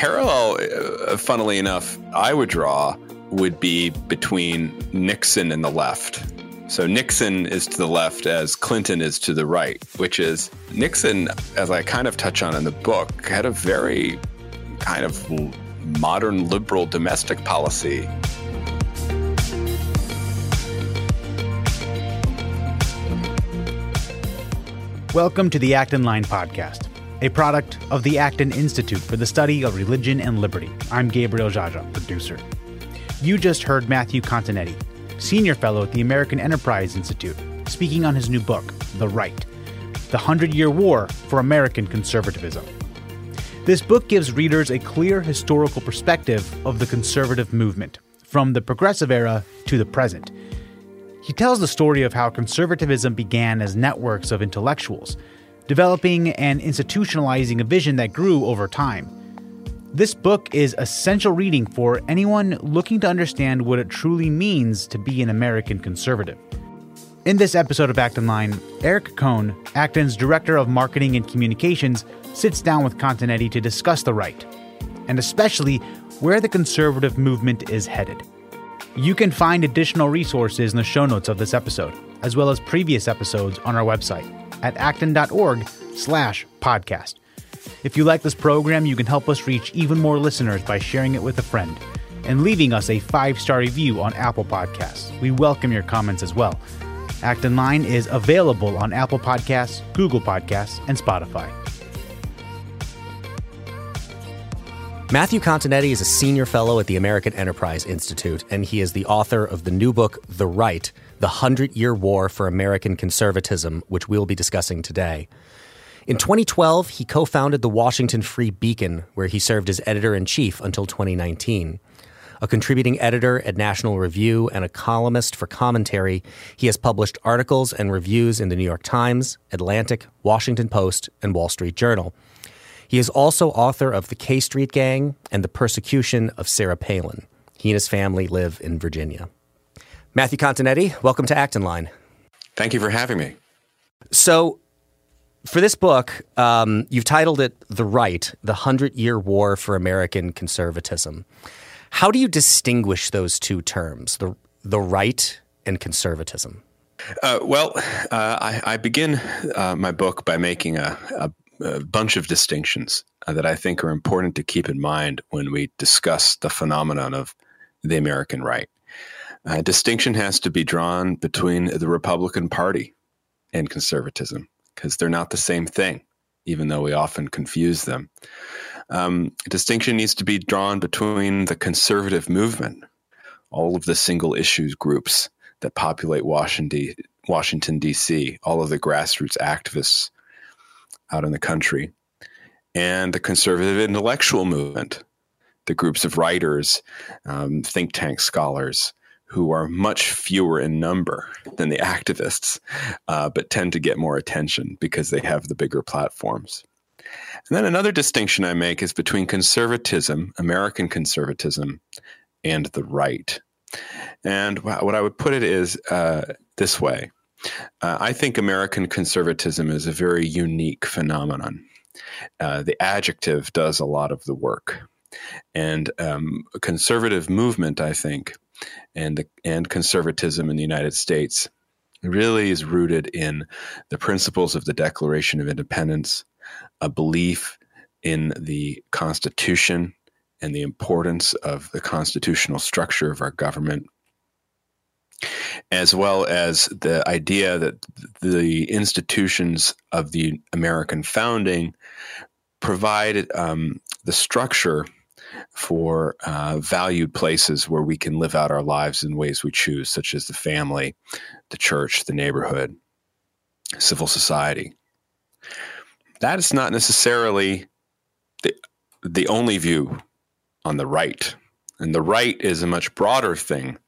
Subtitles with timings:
[0.00, 0.56] parallel,
[1.08, 2.96] uh, funnily enough, I would draw
[3.32, 6.24] would be between Nixon and the left.
[6.68, 11.28] So Nixon is to the left as Clinton is to the right, which is Nixon,
[11.54, 14.18] as I kind of touch on in the book, had a very
[14.78, 15.30] kind of
[16.00, 18.08] modern liberal domestic policy.
[25.12, 26.89] Welcome to the Acton Line podcast,
[27.22, 30.70] a product of the Acton Institute for the Study of Religion and Liberty.
[30.90, 32.38] I'm Gabriel Jaja, producer.
[33.20, 34.74] You just heard Matthew Continetti,
[35.20, 37.36] senior fellow at the American Enterprise Institute,
[37.68, 39.44] speaking on his new book, The Right
[40.10, 42.64] The Hundred Year War for American Conservatism.
[43.66, 49.10] This book gives readers a clear historical perspective of the conservative movement, from the progressive
[49.10, 50.30] era to the present
[51.22, 55.16] he tells the story of how conservatism began as networks of intellectuals,
[55.70, 59.08] developing and institutionalizing a vision that grew over time.
[59.94, 64.98] This book is essential reading for anyone looking to understand what it truly means to
[64.98, 66.36] be an American conservative.
[67.24, 72.60] In this episode of Acton Line, Eric Kohn, Acton's Director of Marketing and Communications, sits
[72.60, 74.44] down with Continetti to discuss the right,
[75.06, 75.76] and especially
[76.18, 78.20] where the conservative movement is headed.
[78.96, 82.58] You can find additional resources in the show notes of this episode, as well as
[82.58, 87.14] previous episodes on our website at acton.org slash podcast.
[87.84, 91.14] If you like this program, you can help us reach even more listeners by sharing
[91.14, 91.76] it with a friend
[92.24, 95.18] and leaving us a five-star review on Apple Podcasts.
[95.20, 96.58] We welcome your comments as well.
[97.22, 101.50] Acton Line is available on Apple Podcasts, Google Podcasts, and Spotify.
[105.12, 109.06] Matthew Continetti is a senior fellow at the American Enterprise Institute, and he is the
[109.06, 114.08] author of the new book, The Right The Hundred Year War for American Conservatism, which
[114.08, 115.26] we'll be discussing today.
[116.06, 120.26] In 2012, he co founded the Washington Free Beacon, where he served as editor in
[120.26, 121.80] chief until 2019.
[122.40, 126.22] A contributing editor at National Review and a columnist for commentary,
[126.56, 131.34] he has published articles and reviews in the New York Times, Atlantic, Washington Post, and
[131.34, 132.14] Wall Street Journal.
[132.90, 137.24] He is also author of The K Street Gang and The Persecution of Sarah Palin.
[137.56, 139.28] He and his family live in Virginia.
[140.12, 141.88] Matthew Continetti, welcome to Acton Line.
[142.56, 143.36] Thank you for having me.
[144.10, 144.58] So,
[145.46, 150.32] for this book, um, you've titled it The Right The Hundred Year War for American
[150.32, 151.26] Conservatism.
[151.90, 154.34] How do you distinguish those two terms, the,
[154.64, 156.64] the right and conservatism?
[157.22, 157.72] Uh, well,
[158.10, 159.20] uh, I, I, begin
[159.54, 161.32] uh, my book by making a, a,
[161.62, 165.52] a bunch of distinctions uh, that I think are important to keep in mind when
[165.52, 167.34] we discuss the phenomenon of
[167.82, 168.68] the American right.
[169.44, 172.94] Uh, distinction has to be drawn between the Republican Party
[173.52, 176.02] and conservatism because they're not the same thing,
[176.44, 178.10] even though we often confuse them.
[178.90, 182.84] Um, distinction needs to be drawn between the conservative movement,
[183.50, 186.94] all of the single issues groups that populate Washington,
[187.28, 190.10] Washington D.C., all of the grassroots activists
[191.12, 191.92] out in the country,
[192.74, 195.02] and the conservative intellectual movement,
[195.66, 196.82] the groups of writers,
[197.26, 198.92] um, think tank scholars
[199.30, 202.58] who are much fewer in number than the activists,
[203.06, 206.64] uh, but tend to get more attention because they have the bigger platforms.
[206.98, 211.80] And then another distinction I make is between conservatism, American conservatism,
[212.42, 213.40] and the right.
[214.24, 217.10] And what I would put it is uh, this way
[217.82, 221.64] uh, I think American conservatism is a very unique phenomenon.
[222.38, 224.80] Uh, the adjective does a lot of the work.
[225.54, 228.36] And um, conservative movement, I think,
[228.94, 231.48] and, and conservatism in the United States
[232.02, 233.44] really is rooted in
[233.90, 236.24] the principles of the Declaration of Independence,
[236.80, 237.58] a belief
[238.02, 239.94] in the Constitution
[240.40, 243.86] and the importance of the constitutional structure of our government
[245.70, 247.86] as well as the idea that
[248.20, 251.74] the institutions of the American founding
[252.60, 254.84] provide um, the structure
[255.50, 259.90] for uh, valued places where we can live out our lives in ways we choose,
[259.90, 260.94] such as the family,
[261.50, 262.74] the church, the neighborhood,
[263.78, 264.72] civil society.
[266.20, 267.66] That is not necessarily
[268.42, 268.54] the,
[269.02, 269.98] the only view
[270.64, 271.34] on the right.
[271.78, 273.78] And the right is a much broader thing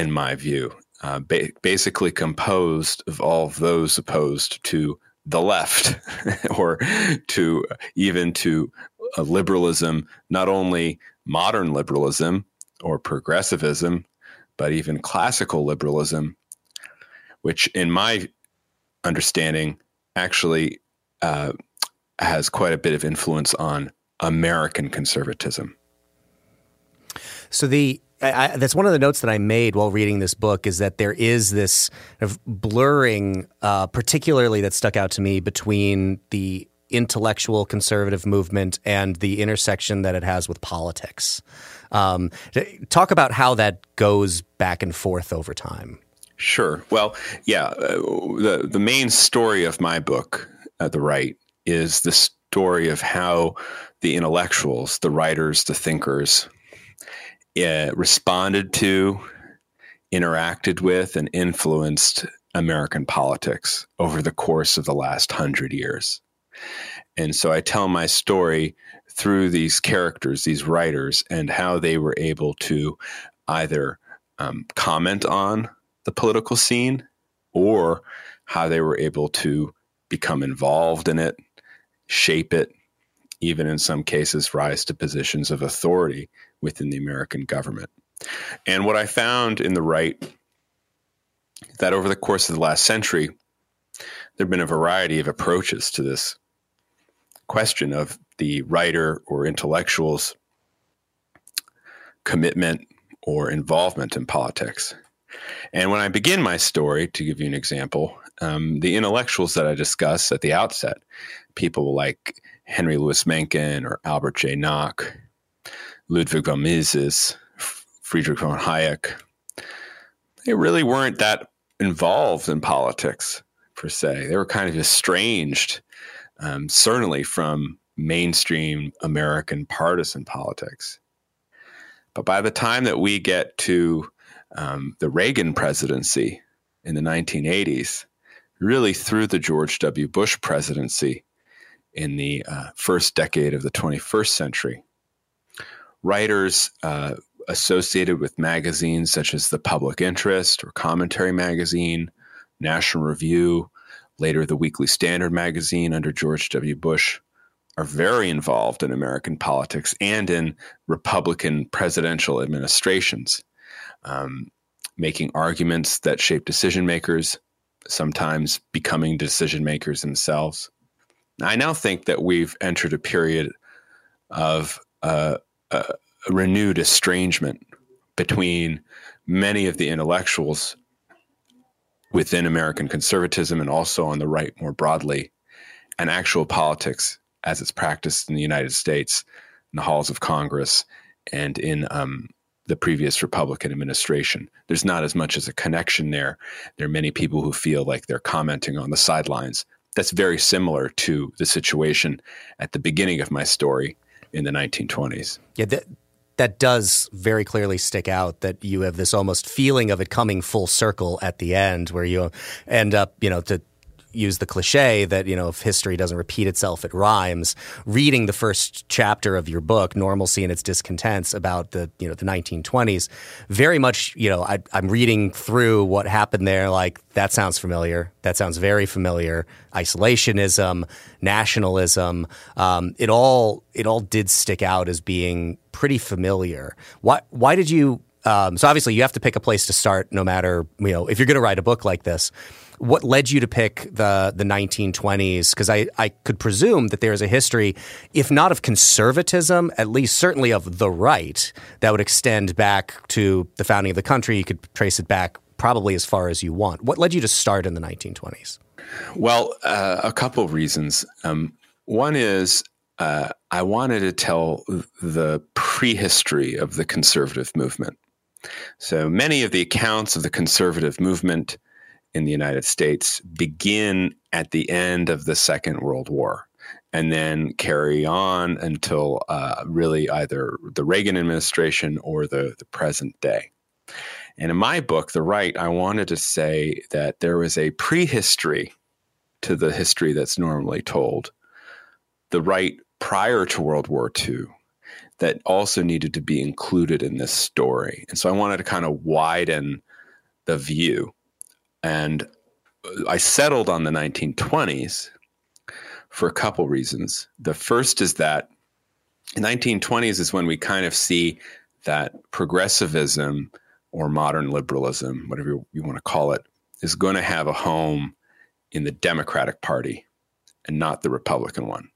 [0.00, 6.00] in my view, uh, ba- basically composed of all of those opposed to the left
[6.58, 6.78] or
[7.28, 7.64] to
[7.94, 8.72] even to
[9.18, 12.44] uh, liberalism, not only modern liberalism
[12.82, 14.04] or progressivism,
[14.56, 16.36] but even classical liberalism,
[17.42, 18.28] which, in my
[19.04, 19.78] understanding,
[20.16, 20.78] actually
[21.22, 21.52] uh,
[22.18, 25.76] has quite a bit of influence on American conservatism.
[27.50, 30.66] So the I, that's one of the notes that I made while reading this book
[30.66, 31.88] is that there is this
[32.18, 38.78] kind of blurring, uh, particularly that stuck out to me between the intellectual conservative movement
[38.84, 41.40] and the intersection that it has with politics.
[41.92, 42.30] Um,
[42.88, 45.98] talk about how that goes back and forth over time.
[46.36, 46.84] Sure.
[46.90, 47.66] Well, yeah.
[47.66, 47.96] Uh,
[48.38, 51.36] the the main story of my book, uh, The Right,
[51.66, 53.56] is the story of how
[54.00, 56.48] the intellectuals, the writers, the thinkers,
[57.58, 59.20] uh, responded to,
[60.12, 66.20] interacted with, and influenced American politics over the course of the last hundred years.
[67.16, 68.74] And so I tell my story
[69.10, 72.96] through these characters, these writers, and how they were able to
[73.48, 73.98] either
[74.38, 75.68] um, comment on
[76.04, 77.06] the political scene
[77.52, 78.02] or
[78.44, 79.72] how they were able to
[80.08, 81.36] become involved in it,
[82.06, 82.72] shape it,
[83.40, 86.28] even in some cases rise to positions of authority
[86.62, 87.90] within the American government.
[88.66, 90.16] And what I found in the right
[91.78, 93.28] that over the course of the last century,
[94.36, 96.36] there have been a variety of approaches to this
[97.48, 100.34] question of the writer or intellectual's
[102.24, 102.86] commitment
[103.22, 104.94] or involvement in politics.
[105.72, 109.66] And when I begin my story, to give you an example, um, the intellectuals that
[109.66, 110.98] I discuss at the outset,
[111.54, 114.56] people like Henry Louis Mencken or Albert J.
[114.56, 115.16] Nock,
[116.12, 117.36] Ludwig von Mises,
[118.02, 119.12] Friedrich von Hayek,
[120.44, 123.44] they really weren't that involved in politics
[123.76, 124.26] per se.
[124.26, 125.82] They were kind of estranged,
[126.40, 130.98] um, certainly from mainstream American partisan politics.
[132.12, 134.10] But by the time that we get to
[134.56, 136.42] um, the Reagan presidency
[136.82, 138.04] in the 1980s,
[138.58, 140.08] really through the George W.
[140.08, 141.22] Bush presidency
[141.92, 144.82] in the uh, first decade of the 21st century,
[146.02, 147.14] writers uh,
[147.48, 152.10] associated with magazines such as The Public Interest or Commentary Magazine,
[152.60, 153.70] National Review,
[154.18, 156.76] later the Weekly Standard magazine under George W.
[156.76, 157.20] Bush,
[157.76, 160.56] are very involved in American politics and in
[160.86, 163.42] Republican presidential administrations,
[164.04, 164.48] um,
[164.98, 167.38] making arguments that shape decision makers,
[167.88, 170.70] sometimes becoming decision makers themselves.
[171.42, 173.50] I now think that we've entered a period
[174.28, 175.38] of uh,
[175.70, 175.94] a
[176.28, 177.66] renewed estrangement
[178.16, 178.80] between
[179.26, 180.76] many of the intellectuals
[182.12, 185.30] within American conservatism and also on the right more broadly,
[185.98, 189.24] and actual politics as it's practiced in the United States,
[189.72, 190.84] in the halls of Congress,
[191.32, 192.28] and in um,
[192.66, 194.50] the previous Republican administration.
[194.66, 196.36] There's not as much as a connection there.
[196.76, 199.64] There are many people who feel like they're commenting on the sidelines.
[199.96, 202.20] That's very similar to the situation
[202.58, 203.96] at the beginning of my story
[204.32, 205.38] in the 1920s.
[205.56, 205.84] Yeah, that,
[206.36, 210.40] that does very clearly stick out that you have this almost feeling of it coming
[210.40, 212.30] full circle at the end where you
[212.66, 213.60] end up, you know, to
[214.12, 217.56] use the cliche that you know if history doesn't repeat itself it rhymes.
[217.86, 222.14] Reading the first chapter of your book normalcy and its discontents about the you know
[222.14, 223.08] the 1920s
[223.48, 228.12] very much you know I, i'm reading through what happened there like that sounds familiar.
[228.22, 229.46] That sounds very familiar.
[229.74, 230.84] Isolationism
[231.20, 236.76] nationalism um, it all it all did stick out as being pretty familiar.
[237.00, 240.12] Why why did you um, so obviously you have to pick a place to start
[240.12, 242.30] no matter you know if you're going to write a book like this
[242.80, 245.50] what led you to pick the the 1920s?
[245.50, 247.76] Because I, I could presume that there is a history,
[248.14, 253.46] if not of conservatism, at least certainly of the right, that would extend back to
[253.56, 254.38] the founding of the country.
[254.38, 256.82] You could trace it back probably as far as you want.
[256.82, 258.58] What led you to start in the 1920s?
[259.14, 261.04] Well, uh, a couple of reasons.
[261.22, 261.52] Um,
[261.84, 262.64] one is
[262.98, 264.64] uh, I wanted to tell
[265.02, 267.98] the prehistory of the conservative movement.
[268.78, 271.58] So many of the accounts of the conservative movement
[272.14, 276.48] in the United States begin at the end of the Second World War
[276.92, 283.20] and then carry on until uh, really either the Reagan administration or the, the present
[283.20, 283.50] day.
[284.38, 288.72] And in my book, The Right, I wanted to say that there was a prehistory
[289.42, 291.30] to the history that's normally told.
[292.30, 294.44] The right prior to World War II
[295.18, 298.04] that also needed to be included in this story.
[298.08, 299.82] And so I wanted to kind of widen
[300.46, 301.12] the view
[301.82, 302.26] and
[303.08, 305.10] I settled on the 1920s
[306.08, 307.28] for a couple reasons.
[307.38, 308.48] The first is that
[309.36, 311.38] 1920s is when we kind of see
[311.84, 313.50] that progressivism
[313.92, 316.42] or modern liberalism, whatever you want to call it,
[316.82, 318.14] is going to have a home
[318.72, 320.06] in the Democratic Party
[320.66, 321.90] and not the Republican one.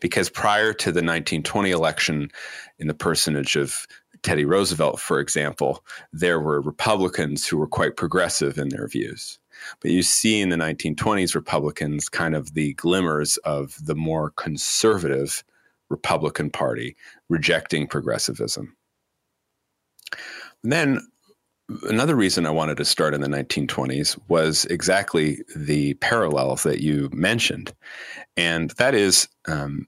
[0.00, 2.30] because prior to the 1920 election,
[2.78, 3.86] in the personage of
[4.22, 9.38] Teddy Roosevelt, for example, there were Republicans who were quite progressive in their views.
[9.80, 15.44] But you see in the 1920s Republicans kind of the glimmers of the more conservative
[15.90, 16.96] Republican Party
[17.28, 18.76] rejecting progressivism.
[20.62, 21.08] And then
[21.82, 27.10] another reason I wanted to start in the 1920s was exactly the parallels that you
[27.12, 27.74] mentioned.
[28.36, 29.86] And that is um,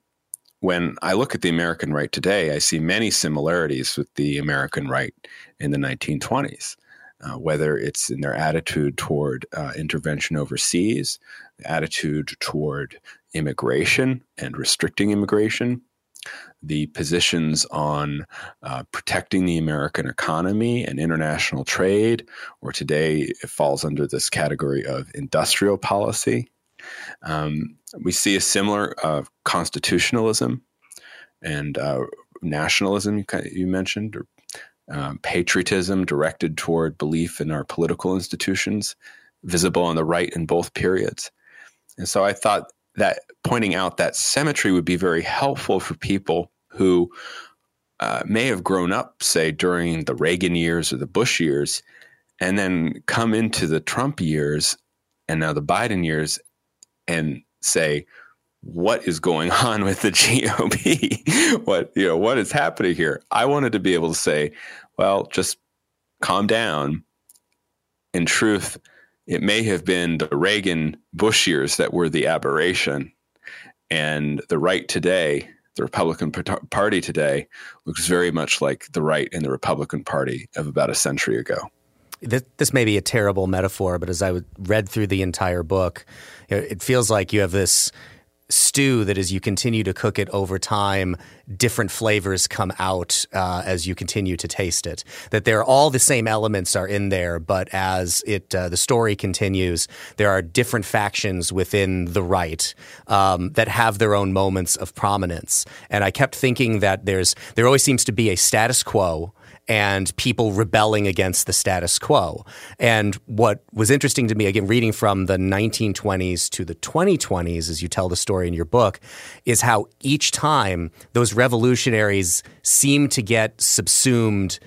[0.61, 4.89] when I look at the American right today, I see many similarities with the American
[4.89, 5.15] right
[5.59, 6.77] in the 1920s.
[7.23, 11.19] Uh, whether it's in their attitude toward uh, intervention overseas,
[11.67, 12.99] attitude toward
[13.35, 15.83] immigration and restricting immigration,
[16.63, 18.27] the positions on
[18.63, 22.27] uh, protecting the American economy and international trade,
[22.63, 26.51] or today it falls under this category of industrial policy.
[27.23, 30.63] Um, we see a similar uh, constitutionalism
[31.43, 32.01] and uh,
[32.43, 34.27] nationalism you, mentioned, or
[34.91, 38.97] um, patriotism directed toward belief in our political institutions,
[39.45, 41.31] visible on the right in both periods.
[41.97, 46.51] And so I thought that pointing out that symmetry would be very helpful for people
[46.69, 47.11] who
[48.01, 51.83] uh, may have grown up, say, during the Reagan years or the Bush years,
[52.41, 54.77] and then come into the Trump years
[55.29, 56.39] and now the Biden years
[57.11, 58.07] and say,
[58.63, 61.65] what is going on with the GOP?
[61.67, 63.23] what you know, what is happening here?
[63.31, 64.53] I wanted to be able to say,
[64.97, 65.59] well, just
[66.23, 67.05] calm down.
[68.13, 68.77] In truth,
[69.27, 73.13] it may have been the Reagan Bush years that were the aberration.
[73.89, 77.47] And the right today, the Republican Party today,
[77.87, 81.71] looks very much like the right in the Republican Party of about a century ago.
[82.23, 86.05] This may be a terrible metaphor, but as I read through the entire book,
[86.49, 87.91] it feels like you have this
[88.51, 91.17] stew that as you continue to cook it over time,
[91.57, 95.05] different flavors come out uh, as you continue to taste it.
[95.31, 99.17] That they're all the same elements are in there, but as it uh, the story
[99.17, 102.75] continues, there are different factions within the right
[103.07, 105.65] um, that have their own moments of prominence.
[105.89, 109.33] And I kept thinking that there's there always seems to be a status quo
[109.69, 112.45] and people rebelling against the status quo.
[112.79, 117.83] And what was interesting to me, again, reading from the 1920s to the 2020s, as
[117.83, 119.01] you tell the story in your book,
[119.45, 124.59] is how each time those revolutionaries seem to get subsumed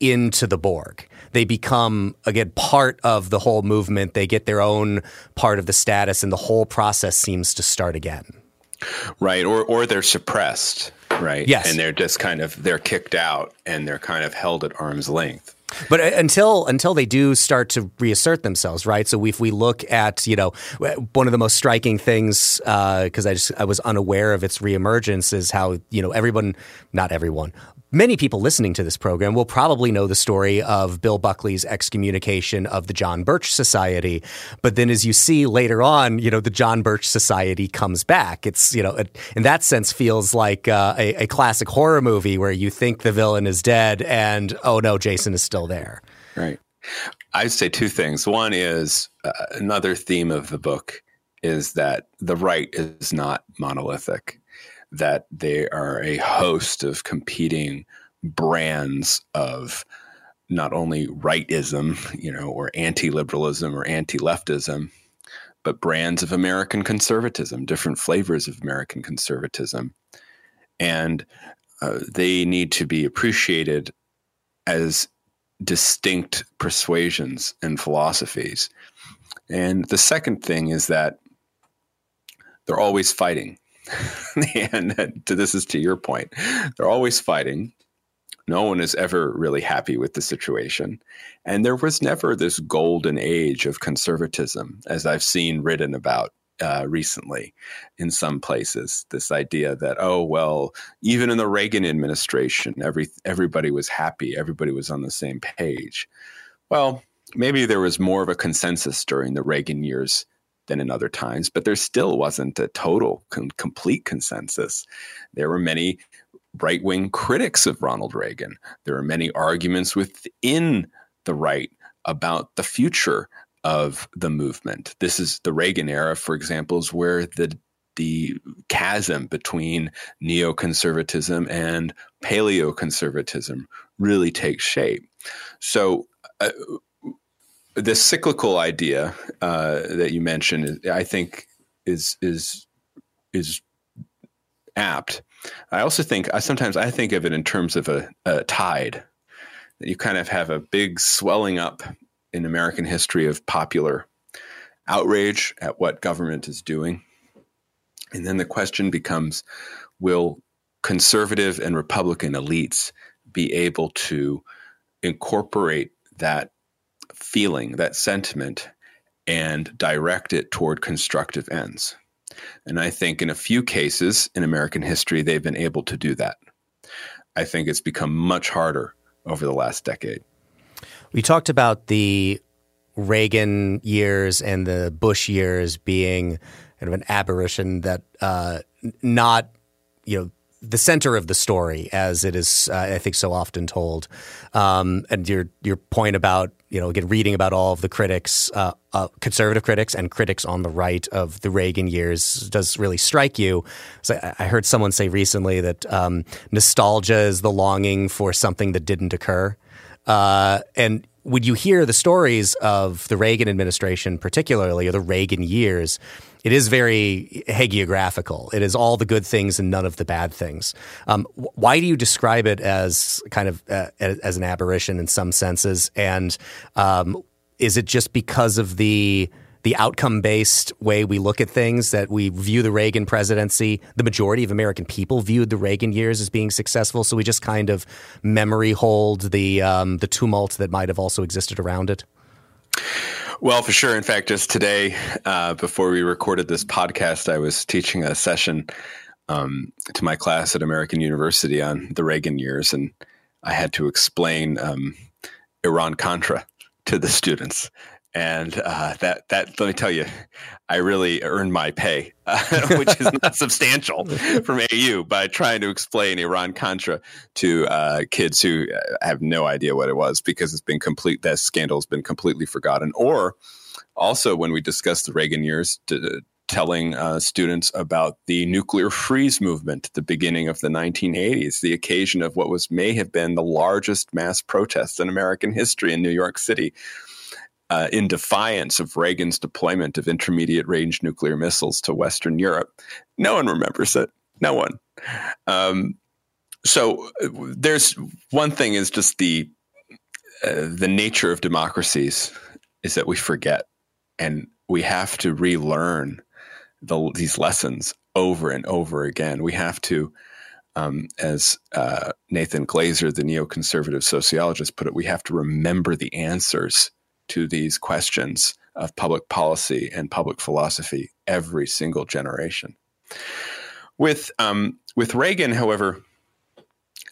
[0.00, 1.08] into the Borg.
[1.32, 4.14] They become, again, part of the whole movement.
[4.14, 5.02] They get their own
[5.34, 8.24] part of the status, and the whole process seems to start again.
[9.20, 9.44] Right.
[9.44, 11.46] Or, or they're suppressed right?
[11.46, 11.70] Yes.
[11.70, 15.08] And they're just kind of they're kicked out and they're kind of held at arm's
[15.08, 15.54] length.
[15.90, 19.06] But uh, until until they do start to reassert themselves, right?
[19.06, 20.52] So if we look at you know
[21.12, 24.58] one of the most striking things because uh, I just I was unaware of its
[24.58, 26.56] reemergence is how you know everyone,
[26.92, 27.52] not everyone,
[27.90, 32.66] Many people listening to this program will probably know the story of Bill Buckley's excommunication
[32.66, 34.22] of the John Birch Society.
[34.60, 38.46] But then, as you see later on, you know, the John Birch Society comes back.
[38.46, 39.02] It's, you know,
[39.34, 43.12] in that sense, feels like uh, a, a classic horror movie where you think the
[43.12, 46.02] villain is dead and, oh no, Jason is still there.
[46.36, 46.60] Right.
[47.32, 48.26] I'd say two things.
[48.26, 51.02] One is uh, another theme of the book
[51.42, 54.40] is that the right is not monolithic
[54.92, 57.84] that they are a host of competing
[58.22, 59.84] brands of
[60.48, 64.90] not only rightism, you know, or anti-liberalism or anti-leftism,
[65.64, 69.92] but brands of American conservatism, different flavors of American conservatism,
[70.80, 71.26] and
[71.82, 73.90] uh, they need to be appreciated
[74.66, 75.08] as
[75.62, 78.70] distinct persuasions and philosophies.
[79.50, 81.18] And the second thing is that
[82.66, 83.58] they're always fighting.
[84.72, 86.34] and to, this is to your point,
[86.76, 87.72] they're always fighting.
[88.46, 91.00] No one is ever really happy with the situation.
[91.44, 96.86] And there was never this golden age of conservatism, as I've seen written about uh,
[96.88, 97.54] recently
[97.98, 99.06] in some places.
[99.10, 104.72] This idea that, oh, well, even in the Reagan administration, every, everybody was happy, everybody
[104.72, 106.08] was on the same page.
[106.70, 107.02] Well,
[107.34, 110.26] maybe there was more of a consensus during the Reagan years
[110.68, 114.86] than in other times, but there still wasn't a total com- complete consensus.
[115.34, 115.98] There were many
[116.60, 118.56] right wing critics of Ronald Reagan.
[118.84, 120.86] There were many arguments within
[121.24, 121.70] the right
[122.04, 123.28] about the future
[123.64, 124.94] of the movement.
[125.00, 127.58] This is the Reagan era, for example, is where the
[127.96, 128.36] the
[128.68, 129.90] chasm between
[130.22, 131.92] neoconservatism and
[132.24, 133.64] paleoconservatism
[133.98, 135.02] really takes shape.
[135.60, 136.06] So,
[136.40, 136.50] uh,
[137.80, 141.46] the cyclical idea uh, that you mentioned, I think,
[141.86, 142.66] is is
[143.32, 143.60] is
[144.76, 145.22] apt.
[145.72, 149.04] I also think I sometimes I think of it in terms of a, a tide
[149.80, 151.82] you kind of have a big swelling up
[152.32, 154.06] in American history of popular
[154.86, 157.02] outrage at what government is doing.
[158.12, 159.44] And then the question becomes
[160.00, 160.38] will
[160.82, 162.92] conservative and Republican elites
[163.30, 164.42] be able to
[165.02, 166.50] incorporate that
[167.14, 168.68] feeling, that sentiment,
[169.26, 171.96] and direct it toward constructive ends?
[172.66, 176.14] And I think in a few cases in American history, they've been able to do
[176.16, 176.38] that.
[177.36, 178.94] I think it's become much harder
[179.26, 180.22] over the last decade.
[181.12, 182.40] We talked about the
[182.96, 186.38] Reagan years and the Bush years being
[186.80, 188.60] kind of an aberration that uh,
[189.02, 189.50] not,
[190.04, 193.66] you know, the center of the story as it is, uh, I think, so often
[193.66, 194.08] told.
[194.54, 198.50] Um, and your your point about you know again reading about all of the critics,
[198.54, 202.96] uh, uh, conservative critics and critics on the right of the Reagan years does really
[202.96, 203.64] strike you.
[204.02, 208.84] So I heard someone say recently that um, nostalgia is the longing for something that
[208.84, 209.56] didn't occur.
[210.06, 215.42] Uh, and when you hear the stories of the Reagan administration, particularly, or the Reagan
[215.42, 215.98] years,
[216.44, 218.52] it is very hagiographical.
[218.54, 220.74] It is all the good things and none of the bad things.
[221.06, 225.32] Um, why do you describe it as kind of uh, as an aberration in some
[225.32, 225.90] senses?
[225.96, 226.36] And
[226.76, 227.22] um,
[227.58, 229.30] is it just because of the
[229.64, 233.80] the outcome based way we look at things that we view the Reagan presidency.
[233.96, 237.42] The majority of American people viewed the Reagan years as being successful, so we just
[237.42, 237.84] kind of
[238.22, 242.04] memory hold the um, the tumult that might have also existed around it.
[243.40, 243.96] Well, for sure.
[243.96, 248.66] In fact, just today, uh, before we recorded this podcast, I was teaching a session
[249.28, 252.90] um, to my class at American University on the Reagan years, and
[253.44, 254.96] I had to explain um,
[255.62, 256.44] Iran Contra
[256.86, 257.70] to the students
[258.12, 260.06] and uh, that that let me tell you,
[260.68, 262.38] I really earned my pay, uh,
[262.76, 267.00] which is not substantial from AU, by trying to explain Iran Contra
[267.36, 271.22] to uh, kids who uh, have no idea what it was because it's been complete.
[271.22, 272.92] That scandal has been completely forgotten.
[272.94, 273.34] Or
[273.96, 279.40] also when we discussed the Reagan years, to, telling uh, students about the nuclear freeze
[279.40, 283.34] movement at the beginning of the 1980s, the occasion of what was may have been
[283.34, 286.72] the largest mass protest in American history in New York City
[287.70, 292.70] uh, in defiance of Reagan's deployment of intermediate range nuclear missiles to Western Europe.
[293.16, 294.10] No one remembers it.
[294.40, 294.78] No one.
[295.46, 295.94] Um,
[296.64, 297.94] so uh, there's
[298.30, 299.50] one thing is just the
[300.44, 302.32] uh, the nature of democracies
[302.84, 303.64] is that we forget
[304.18, 306.20] and we have to relearn
[306.82, 309.42] the, these lessons over and over again.
[309.42, 310.12] We have to,
[310.76, 316.12] um, as uh, Nathan Glazer, the neoconservative sociologist, put it, we have to remember the
[316.14, 316.90] answers
[317.28, 322.76] to these questions of public policy and public philosophy every single generation.
[323.98, 326.02] With um, with Reagan, however,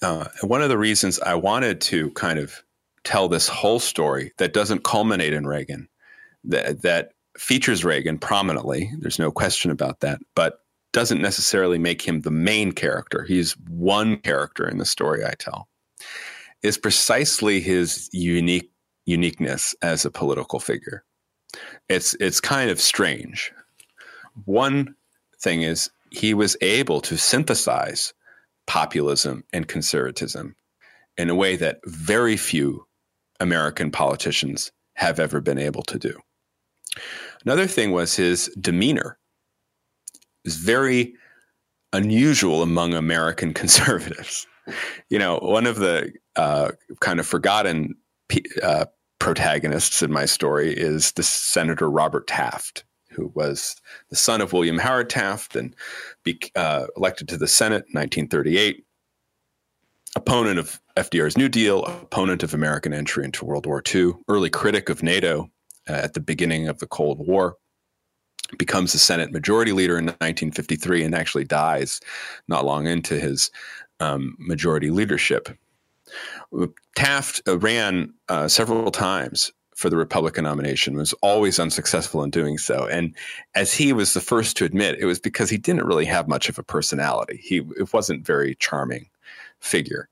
[0.02, 2.62] uh, one of the reasons I wanted to kind of
[3.04, 5.88] tell this whole story that doesn't culminate in Reagan,
[6.44, 10.60] that, that features Reagan prominently, there's no question about that, but
[10.92, 13.22] doesn't necessarily make him the main character.
[13.24, 15.68] He's one character in the story I tell,
[16.62, 18.70] is precisely his unique
[19.06, 21.04] uniqueness as a political figure.
[21.88, 23.52] It's it's kind of strange.
[24.44, 24.94] One
[25.40, 28.12] thing is he was able to synthesize
[28.66, 30.56] populism and conservatism
[31.16, 32.86] in a way that very few
[33.40, 36.18] American politicians have ever been able to do.
[37.44, 39.18] Another thing was his demeanor.
[40.44, 41.14] Was very
[41.92, 44.46] unusual among American conservatives.
[45.08, 47.94] You know, one of the uh, kind of forgotten
[48.62, 48.86] uh,
[49.26, 53.74] protagonists in my story is the Senator Robert Taft, who was
[54.08, 55.74] the son of William Howard Taft and
[56.22, 58.84] be, uh, elected to the Senate in 1938.
[60.14, 64.88] Opponent of FDR's New Deal, opponent of American entry into World War II, early critic
[64.88, 65.50] of NATO
[65.90, 67.56] uh, at the beginning of the Cold War,
[68.58, 72.00] becomes the Senate Majority Leader in 1953 and actually dies
[72.46, 73.50] not long into his
[73.98, 75.48] um, majority leadership.
[76.94, 82.56] Taft uh, ran uh, several times for the Republican nomination, was always unsuccessful in doing
[82.56, 82.86] so.
[82.86, 83.14] And
[83.54, 86.48] as he was the first to admit, it was because he didn't really have much
[86.48, 87.38] of a personality.
[87.42, 89.08] He it wasn't very charming
[89.60, 90.08] figure.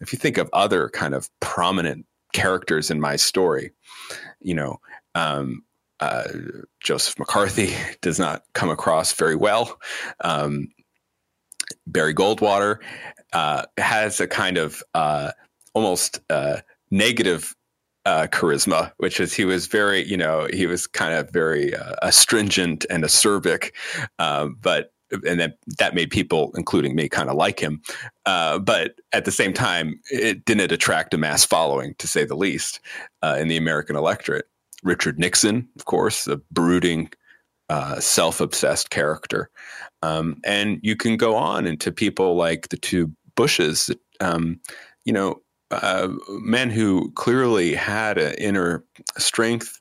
[0.00, 3.72] If you think of other kind of prominent characters in my story,
[4.40, 4.78] you know,
[5.16, 5.64] um,
[5.98, 6.28] uh,
[6.80, 9.80] Joseph McCarthy does not come across very well.
[10.20, 10.68] Um,
[11.86, 12.78] Barry Goldwater
[13.32, 15.32] uh, has a kind of uh,
[15.74, 16.58] almost uh,
[16.90, 17.54] negative
[18.06, 21.94] uh, charisma, which is he was very, you know, he was kind of very uh,
[22.02, 23.72] astringent and acerbic,
[24.18, 27.80] um, but and that that made people, including me, kind of like him.
[28.26, 32.36] Uh, but at the same time, it didn't attract a mass following, to say the
[32.36, 32.80] least,
[33.22, 34.46] uh, in the American electorate.
[34.82, 37.10] Richard Nixon, of course, a brooding,
[37.68, 39.50] uh, self-obsessed character,
[40.02, 43.90] um, and you can go on into people like the two Bushes.
[44.20, 44.58] Um,
[45.04, 48.84] you know, uh, men who clearly had an inner
[49.16, 49.80] strength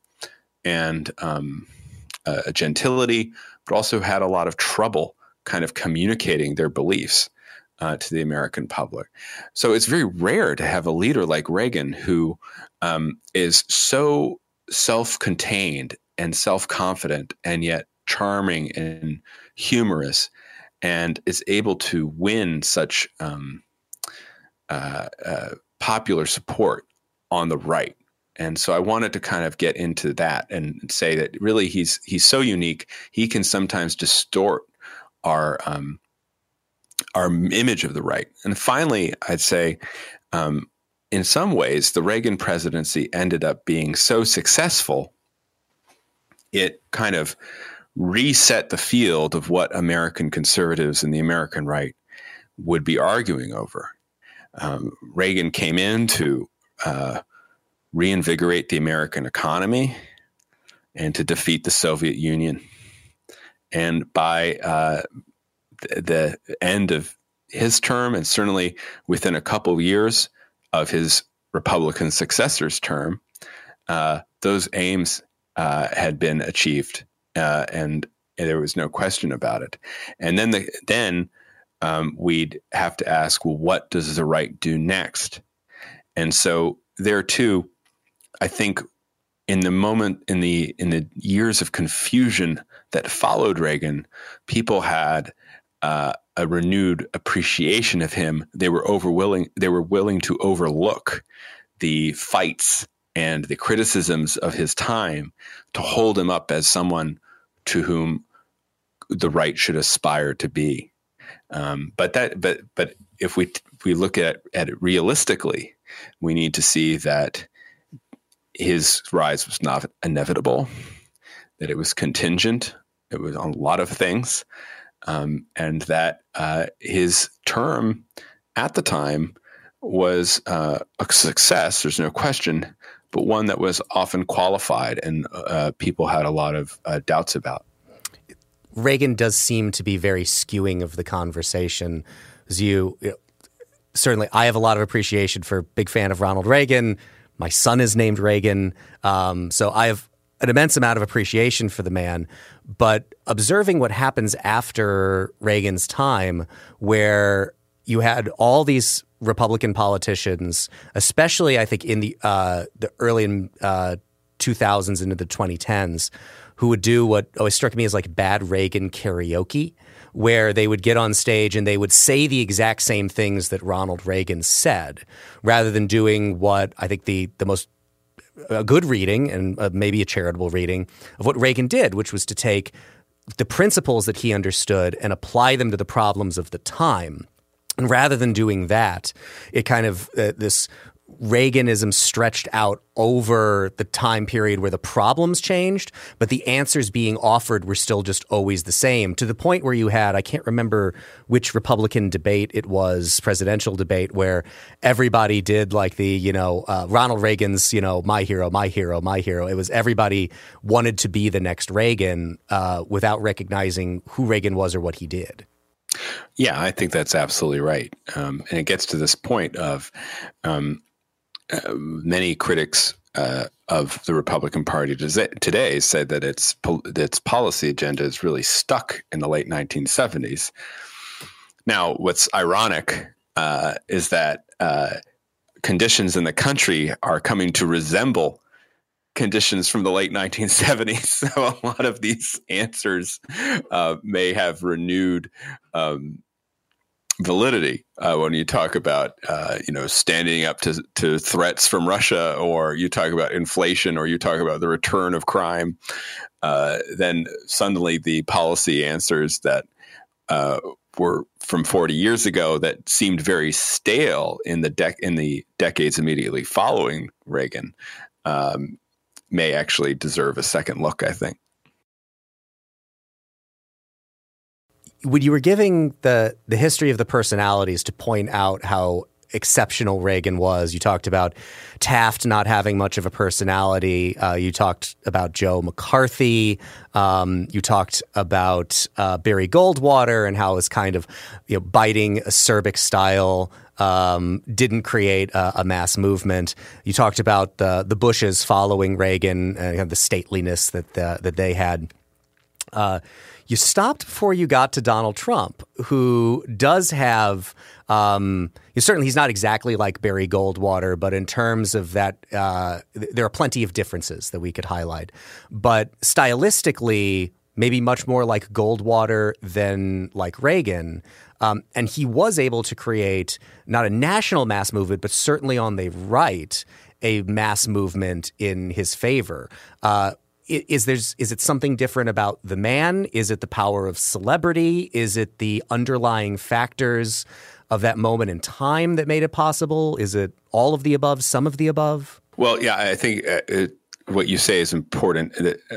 [0.63, 1.65] and um,
[2.25, 3.31] a gentility,
[3.65, 7.29] but also had a lot of trouble kind of communicating their beliefs
[7.79, 9.07] uh, to the American public.
[9.53, 12.37] So it's very rare to have a leader like Reagan who
[12.81, 19.21] um, is so self contained and self confident and yet charming and
[19.55, 20.29] humorous
[20.81, 23.63] and is able to win such um,
[24.69, 25.49] uh, uh,
[25.79, 26.85] popular support
[27.31, 27.95] on the right.
[28.37, 31.99] And so I wanted to kind of get into that and say that really he's
[32.05, 32.89] he's so unique.
[33.11, 34.63] He can sometimes distort
[35.23, 35.99] our um,
[37.15, 38.27] our image of the right.
[38.43, 39.79] And finally, I'd say,
[40.33, 40.69] um,
[41.11, 45.13] in some ways, the Reagan presidency ended up being so successful,
[46.51, 47.35] it kind of
[47.95, 51.95] reset the field of what American conservatives and the American right
[52.57, 53.89] would be arguing over.
[54.55, 56.49] Um, Reagan came in to
[56.85, 57.21] uh,
[57.93, 59.95] reinvigorate the American economy
[60.95, 62.61] and to defeat the Soviet Union.
[63.71, 65.01] And by uh,
[65.81, 67.15] the end of
[67.49, 70.29] his term, and certainly within a couple of years
[70.73, 73.21] of his Republican successor's term,
[73.87, 75.21] uh, those aims
[75.57, 77.03] uh, had been achieved,
[77.35, 79.79] uh, and, there was no question about it.
[80.19, 81.27] And then the then
[81.81, 85.41] um, we'd have to ask, well, what does the right do next?
[86.15, 87.67] And so there too,
[88.39, 88.79] I think
[89.47, 94.05] in the moment in the in the years of confusion that followed Reagan,
[94.45, 95.31] people had
[95.81, 98.45] uh, a renewed appreciation of him.
[98.53, 99.49] They were overwilling.
[99.59, 101.23] They were willing to overlook
[101.79, 105.33] the fights and the criticisms of his time
[105.73, 107.19] to hold him up as someone
[107.65, 108.23] to whom
[109.09, 110.91] the right should aspire to be.
[111.49, 115.73] Um, but that, but but if we if we look at at it realistically,
[116.21, 117.47] we need to see that
[118.53, 120.69] his rise was not inevitable,
[121.59, 122.75] that it was contingent,
[123.09, 124.45] it was on a lot of things,
[125.07, 128.03] um, and that uh, his term
[128.55, 129.33] at the time
[129.81, 131.81] was uh, a success.
[131.81, 132.75] There's no question,
[133.11, 137.35] but one that was often qualified and uh, people had a lot of uh, doubts
[137.35, 137.65] about.
[138.75, 142.03] Reagan does seem to be very skewing of the conversation.
[142.47, 143.15] As you, you know,
[143.95, 146.97] certainly, I have a lot of appreciation for big fan of Ronald Reagan
[147.37, 148.73] my son is named Reagan.
[149.03, 150.09] Um, so I have
[150.41, 152.27] an immense amount of appreciation for the man.
[152.77, 156.47] But observing what happens after Reagan's time,
[156.79, 157.53] where
[157.87, 163.95] you had all these Republican politicians, especially I think in the uh, the early uh,
[164.39, 166.11] 2000s into the 2010s,
[166.57, 169.73] who would do what always struck me as like bad Reagan karaoke
[170.13, 173.61] where they would get on stage and they would say the exact same things that
[173.61, 175.05] Ronald Reagan said,
[175.43, 177.69] rather than doing what I think the the most
[178.49, 180.87] a good reading and uh, maybe a charitable reading
[181.19, 182.71] of what Reagan did, which was to take
[183.37, 187.27] the principles that he understood and apply them to the problems of the time.
[187.77, 189.13] And rather than doing that,
[189.53, 190.67] it kind of uh, this
[191.21, 197.17] Reaganism stretched out over the time period where the problems changed, but the answers being
[197.17, 200.45] offered were still just always the same to the point where you had, I can't
[200.45, 200.93] remember
[201.27, 204.43] which Republican debate it was, presidential debate, where
[204.83, 209.01] everybody did like the, you know, uh, Ronald Reagan's, you know, my hero, my hero,
[209.01, 209.47] my hero.
[209.47, 210.29] It was everybody
[210.61, 215.07] wanted to be the next Reagan uh, without recognizing who Reagan was or what he
[215.07, 215.47] did.
[216.35, 217.93] Yeah, I think that's absolutely right.
[218.15, 219.91] Um, and it gets to this point of
[220.43, 220.81] um,
[221.51, 226.55] uh, many critics uh, of the Republican Party today said that its
[226.95, 230.51] its policy agenda is really stuck in the late 1970s.
[231.65, 234.95] Now, what's ironic uh, is that uh,
[235.63, 238.41] conditions in the country are coming to resemble
[239.17, 241.17] conditions from the late 1970s.
[241.27, 243.19] So a lot of these answers
[243.71, 245.31] uh, may have renewed
[245.73, 246.19] um,
[247.21, 251.87] validity uh, when you talk about uh, you know standing up to to threats from
[251.87, 255.77] Russia, or you talk about inflation, or you talk about the return of crime.
[256.43, 259.65] Uh, then suddenly the policy answers that
[260.29, 260.59] uh,
[260.99, 265.97] were from 40 years ago that seemed very stale in the dec- in the decades
[265.97, 267.73] immediately following Reagan
[268.25, 268.77] um,
[269.29, 271.03] may actually deserve a second look.
[271.03, 271.37] I think
[275.03, 280.01] when you were giving the the history of the personalities to point out how exceptional
[280.01, 280.73] Reagan was.
[280.73, 281.33] You talked about
[281.79, 284.17] Taft not having much of a personality.
[284.17, 286.59] Uh, you talked about Joe McCarthy.
[286.93, 291.07] Um, you talked about uh, Barry Goldwater and how was kind of
[291.47, 293.51] you know biting acerbic style.
[293.79, 296.55] Um, didn't create a, a, mass movement.
[296.83, 301.53] You talked about the the Bushes following Reagan and the stateliness that the, that they
[301.53, 301.93] had.
[302.73, 302.99] Uh,
[303.47, 307.55] you stopped before you got to Donald Trump, who does have.
[307.89, 313.25] Um, certainly, he's not exactly like Barry Goldwater, but in terms of that, uh, there
[313.25, 315.11] are plenty of differences that we could highlight.
[315.49, 321.03] But stylistically, maybe much more like Goldwater than like Reagan.
[321.41, 325.75] Um, and he was able to create not a national mass movement, but certainly on
[325.75, 326.63] the right,
[327.01, 329.49] a mass movement in his favor.
[329.83, 330.13] Uh,
[330.47, 333.05] is there's is it something different about the man?
[333.05, 334.89] Is it the power of celebrity?
[334.93, 337.25] Is it the underlying factors
[337.69, 339.97] of that moment in time that made it possible?
[339.97, 342.21] Is it all of the above, some of the above?
[342.37, 345.33] Well, yeah, I think uh, it, what you say is important.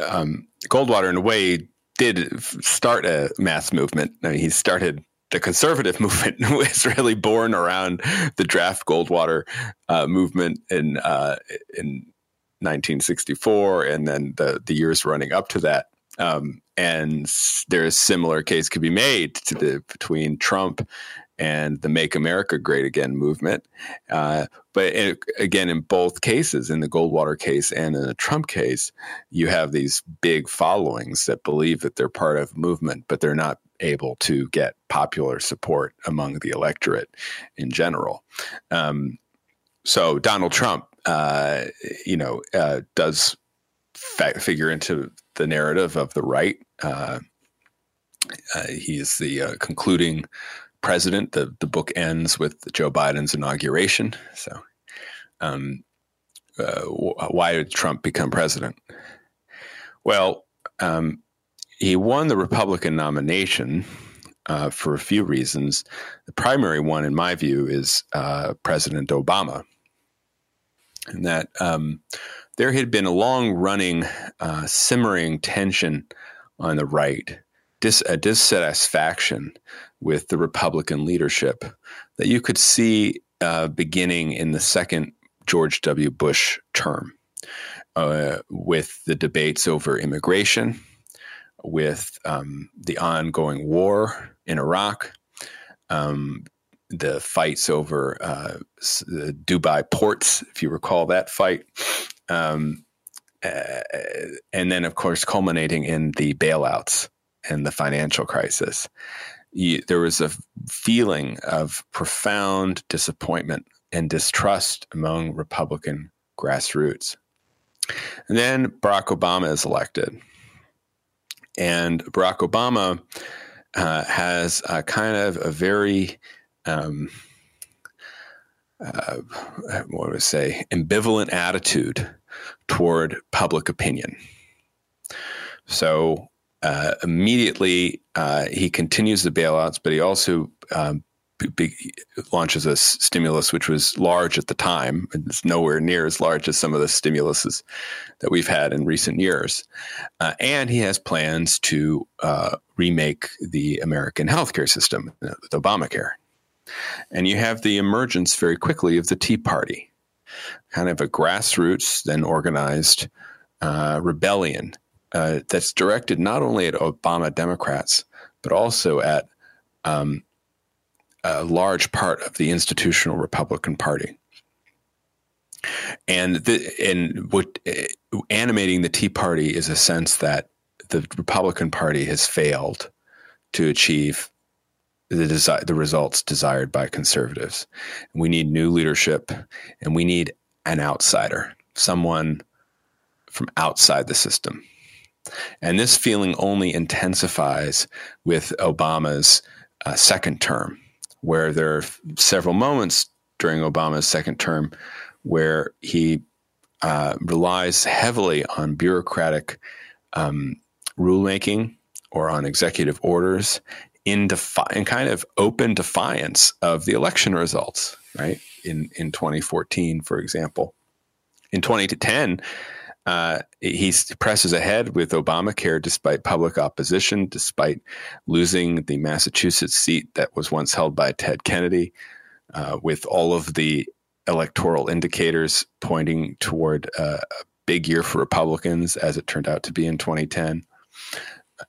[0.09, 1.67] Um, Goldwater, in a way,
[1.99, 4.13] did start a mass movement.
[4.23, 8.03] I mean, he started the conservative movement was really born around
[8.37, 9.43] the draft Goldwater
[9.89, 11.37] uh, movement in uh,
[11.77, 12.07] in
[12.61, 15.87] 1964 and then the the years running up to that.
[16.19, 17.31] Um, and
[17.69, 20.87] there's similar case could be made to the between Trump
[21.41, 23.67] and the Make America Great Again movement.
[24.11, 28.47] Uh, but it, again, in both cases, in the Goldwater case and in the Trump
[28.47, 28.93] case,
[29.31, 33.35] you have these big followings that believe that they're part of a movement, but they're
[33.35, 37.17] not able to get popular support among the electorate
[37.57, 38.23] in general.
[38.71, 39.19] Um,
[39.87, 41.65] so Donald Trump uh,
[42.07, 43.37] you know, uh, does
[43.95, 46.57] fa- figure into the narrative of the right.
[46.83, 47.21] Uh,
[48.55, 50.25] uh he is the uh, concluding
[50.83, 51.33] president.
[51.33, 54.15] The the book ends with Joe Biden's inauguration.
[54.35, 54.61] So,
[55.41, 55.83] um,
[56.59, 58.77] uh, why did Trump become president?
[60.05, 60.45] Well,
[60.81, 61.23] um,
[61.79, 63.85] he won the Republican nomination
[64.71, 65.85] for a few reasons.
[66.27, 68.05] The primary one, in my view, is
[68.63, 69.65] President Obama
[71.11, 72.01] and that um,
[72.57, 74.05] there had been a long running,
[74.41, 76.07] uh, simmering tension
[76.59, 77.39] on the right,
[77.81, 79.53] dis- a dissatisfaction
[80.01, 81.65] with the Republican leadership
[82.19, 85.13] that you could see uh, beginning in the second
[85.47, 86.11] George W.
[86.11, 87.13] Bush term.
[87.97, 90.81] Uh, with the debates over immigration,
[91.65, 95.13] with um, the ongoing war in Iraq,
[95.89, 96.45] um,
[96.91, 98.59] the fights over uh,
[99.07, 101.65] the Dubai ports, if you recall that fight.
[102.29, 102.85] Um,
[103.43, 103.81] uh,
[104.53, 107.09] and then, of course, culminating in the bailouts
[107.49, 108.89] and the financial crisis.
[109.53, 110.31] You, there was a
[110.69, 117.17] feeling of profound disappointment and distrust among Republican grassroots.
[118.29, 120.21] And then Barack Obama is elected.
[121.59, 123.01] And Barack Obama
[123.75, 126.19] uh, has a kind of a very
[126.67, 127.09] um,
[128.85, 129.17] uh,
[129.89, 132.09] what would I say, ambivalent attitude
[132.69, 134.17] toward public opinion.
[135.67, 136.29] So
[136.63, 141.05] uh, immediately uh, he continues the bailouts, but he also um,
[142.33, 145.09] launches a stimulus which was large at the time.
[145.15, 147.63] It's nowhere near as large as some of the stimuluses
[148.21, 149.65] that we've had in recent years.
[150.21, 156.13] Uh, and he has plans to uh, remake the American healthcare system with Obamacare.
[157.11, 159.91] And you have the emergence very quickly of the Tea Party,
[160.71, 163.09] kind of a grassroots, then organized
[163.61, 164.75] uh, rebellion
[165.13, 168.05] uh, that's directed not only at Obama Democrats,
[168.43, 169.29] but also at
[169.85, 170.23] um,
[171.25, 174.19] a large part of the institutional Republican Party.
[176.09, 180.49] And the, and what uh, animating the Tea Party is a sense that
[180.89, 182.91] the Republican Party has failed
[183.53, 184.31] to achieve
[185.11, 187.67] the desi- the results desired by conservatives.
[188.15, 189.31] We need new leadership,
[189.81, 190.33] and we need
[190.65, 192.41] an outsider, someone
[193.29, 194.65] from outside the system.
[195.61, 197.87] And this feeling only intensifies
[198.25, 199.43] with Obama's
[199.85, 200.79] uh, second term,
[201.21, 201.85] where there are
[202.17, 204.71] several moments during Obama's second term
[205.23, 206.23] where he
[206.83, 209.59] uh, relies heavily on bureaucratic
[210.13, 210.57] um,
[210.99, 211.77] rulemaking
[212.13, 213.61] or on executive orders
[214.05, 218.39] in, defi- in kind of open defiance of the election results, right?
[218.65, 220.75] In in 2014, for example,
[221.53, 222.41] in 2010,
[223.07, 227.81] Uh, he presses ahead with Obamacare despite public opposition, despite
[228.27, 231.93] losing the Massachusetts seat that was once held by Ted Kennedy,
[232.55, 233.89] uh, with all of the
[234.29, 239.73] electoral indicators pointing toward uh, a big year for Republicans, as it turned out to
[239.73, 240.63] be in 2010.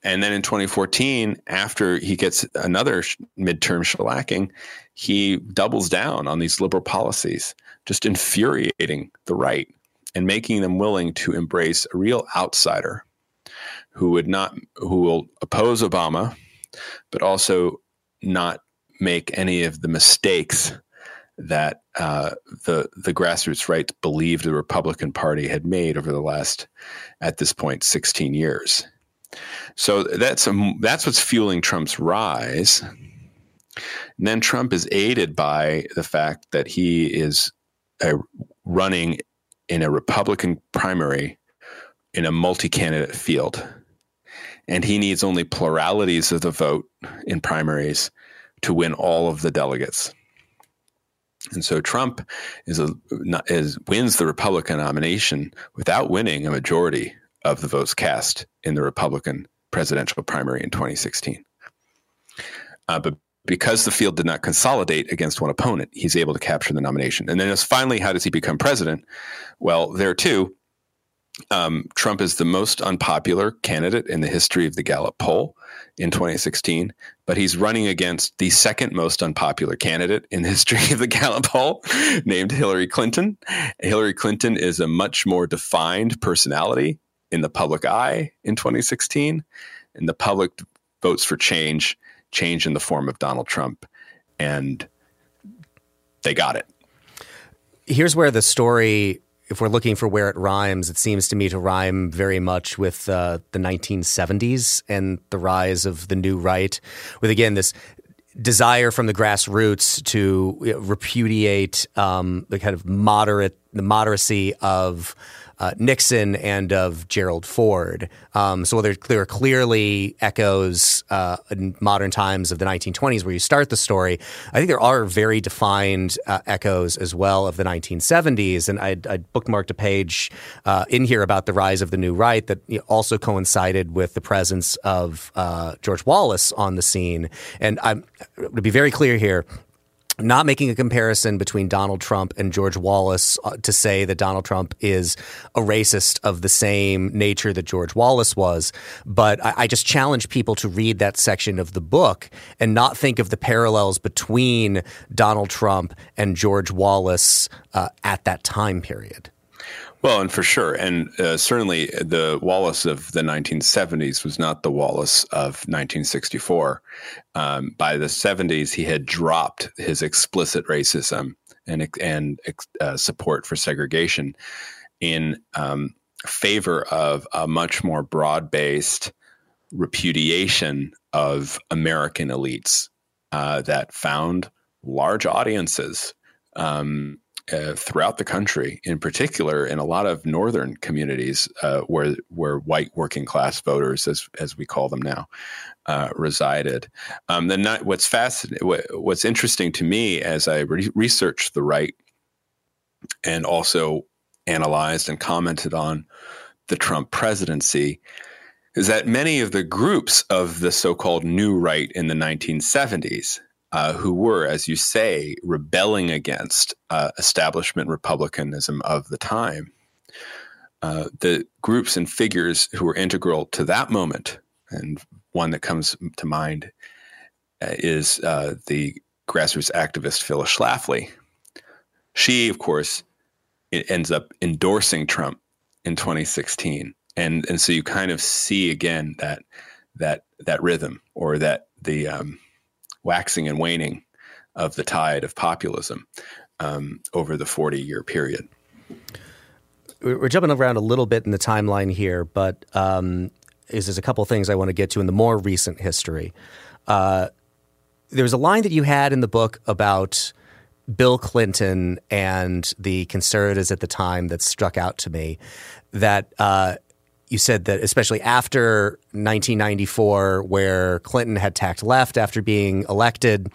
[0.04, 3.02] And then in 2014, after he gets another
[3.38, 4.50] midterm shellacking,
[4.94, 9.68] he doubles down on these liberal policies, just infuriating the right
[10.16, 13.06] and making them willing to embrace a real outsider
[13.92, 16.36] who would not who will oppose Obama,
[17.12, 17.82] but also
[18.22, 18.62] not
[19.00, 20.74] make any of the mistakes
[21.38, 22.32] that uh,
[22.66, 26.68] the the grassroots right believed the Republican Party had made over the last,
[27.20, 28.86] at this point, 16 years.
[29.76, 32.82] So that's a, that's what's fueling Trump's rise.
[32.82, 37.52] And then Trump is aided by the fact that he is
[38.04, 38.18] uh,
[38.66, 39.20] running
[39.70, 41.40] in a Republican primary
[42.14, 43.66] in a multi candidate field.
[44.68, 46.86] And he needs only pluralities of the vote
[47.26, 48.12] in primaries
[48.62, 50.14] to win all of the delegates.
[51.54, 52.22] And so Trump
[52.68, 52.90] is a,
[53.48, 58.82] is wins the Republican nomination without winning a majority of the votes cast in the
[58.82, 61.44] Republican presidential primary in 2016.
[62.88, 66.74] Uh, but because the field did not consolidate against one opponent, he's able to capture
[66.74, 67.30] the nomination.
[67.30, 69.06] And then as finally, how does he become president?
[69.60, 70.56] Well, there too,
[71.50, 75.56] um, Trump is the most unpopular candidate in the history of the Gallup poll
[75.98, 76.94] in 2016,
[77.26, 81.46] but he's running against the second most unpopular candidate in the history of the Gallup
[81.46, 81.84] poll,
[82.26, 83.38] named Hillary Clinton.
[83.80, 87.00] Hillary Clinton is a much more defined personality
[87.32, 89.44] in the public eye in 2016,
[89.96, 90.52] and the public
[91.02, 91.98] votes for change
[92.32, 93.86] change in the form of Donald Trump,
[94.40, 94.88] and
[96.24, 96.66] they got it.
[97.86, 101.50] Here's where the story, if we're looking for where it rhymes, it seems to me
[101.50, 106.80] to rhyme very much with uh, the 1970s and the rise of the new right,
[107.20, 107.74] with again this
[108.42, 115.16] desire from the grassroots to repudiate um, the kind of moderate, the moderacy of
[115.62, 118.10] uh, Nixon and of Gerald Ford.
[118.34, 123.32] Um, so there, there are clearly echoes uh, in modern times of the 1920s where
[123.32, 124.20] you start the story.
[124.52, 128.70] I think there are very defined uh, echoes as well of the 1970s.
[128.70, 130.32] And I, I bookmarked a page
[130.66, 134.22] uh, in here about the rise of the new right that also coincided with the
[134.22, 137.30] presence of uh, George Wallace on the scene.
[137.60, 138.04] And I'm,
[138.38, 139.46] to be very clear here,
[140.24, 144.46] not making a comparison between Donald Trump and George Wallace uh, to say that Donald
[144.46, 145.18] Trump is
[145.56, 148.72] a racist of the same nature that George Wallace was.
[149.06, 152.30] But I, I, just challenge people to read that section of the book
[152.60, 154.82] and not think of the parallels between
[155.14, 159.30] Donald Trump and George Wallace uh, at that time period.
[160.04, 160.74] Well, and for sure.
[160.74, 166.82] And uh, certainly the Wallace of the 1970s was not the Wallace of 1964.
[167.36, 171.36] Um, by the 70s, he had dropped his explicit racism
[171.68, 172.40] and, and
[172.80, 174.36] uh, support for segregation
[175.02, 175.94] in um,
[176.26, 179.12] favor of a much more broad based
[179.72, 182.90] repudiation of American elites
[183.32, 184.50] uh, that found
[184.84, 186.14] large audiences.
[186.56, 187.20] Um,
[187.52, 192.60] uh, throughout the country, in particular in a lot of northern communities uh, where where
[192.60, 195.28] white working class voters, as as we call them now,
[195.86, 196.88] uh, resided.
[197.30, 201.64] Um, then not, what's fascinating, what, what's interesting to me as I re- researched the
[201.64, 201.96] right
[203.24, 204.06] and also
[204.48, 206.06] analyzed and commented on
[206.68, 208.00] the Trump presidency
[208.76, 213.40] is that many of the groups of the so-called new right in the 1970s
[213.72, 219.72] uh, who were, as you say, rebelling against uh, establishment republicanism of the time.
[220.82, 224.40] Uh, the groups and figures who were integral to that moment,
[224.72, 226.72] and one that comes to mind
[227.62, 228.96] uh, is uh, the
[229.28, 231.10] grassroots activist Phyllis Schlafly.
[232.14, 233.04] She, of course,
[233.72, 235.40] ends up endorsing Trump
[235.86, 239.44] in 2016, and and so you kind of see again that
[239.96, 242.40] that that rhythm or that the um,
[243.04, 244.04] waxing and waning
[244.56, 246.06] of the tide of populism
[246.60, 248.48] um, over the 40 year period.
[250.02, 253.30] We're jumping around a little bit in the timeline here, but um,
[253.70, 256.34] is there's a couple things I want to get to in the more recent history.
[256.88, 257.28] Uh,
[258.10, 260.34] there was a line that you had in the book about
[260.94, 265.38] Bill Clinton and the conservatives at the time that struck out to me.
[265.92, 266.76] That uh,
[267.32, 273.50] you said that especially after 1994, where Clinton had tacked left after being elected,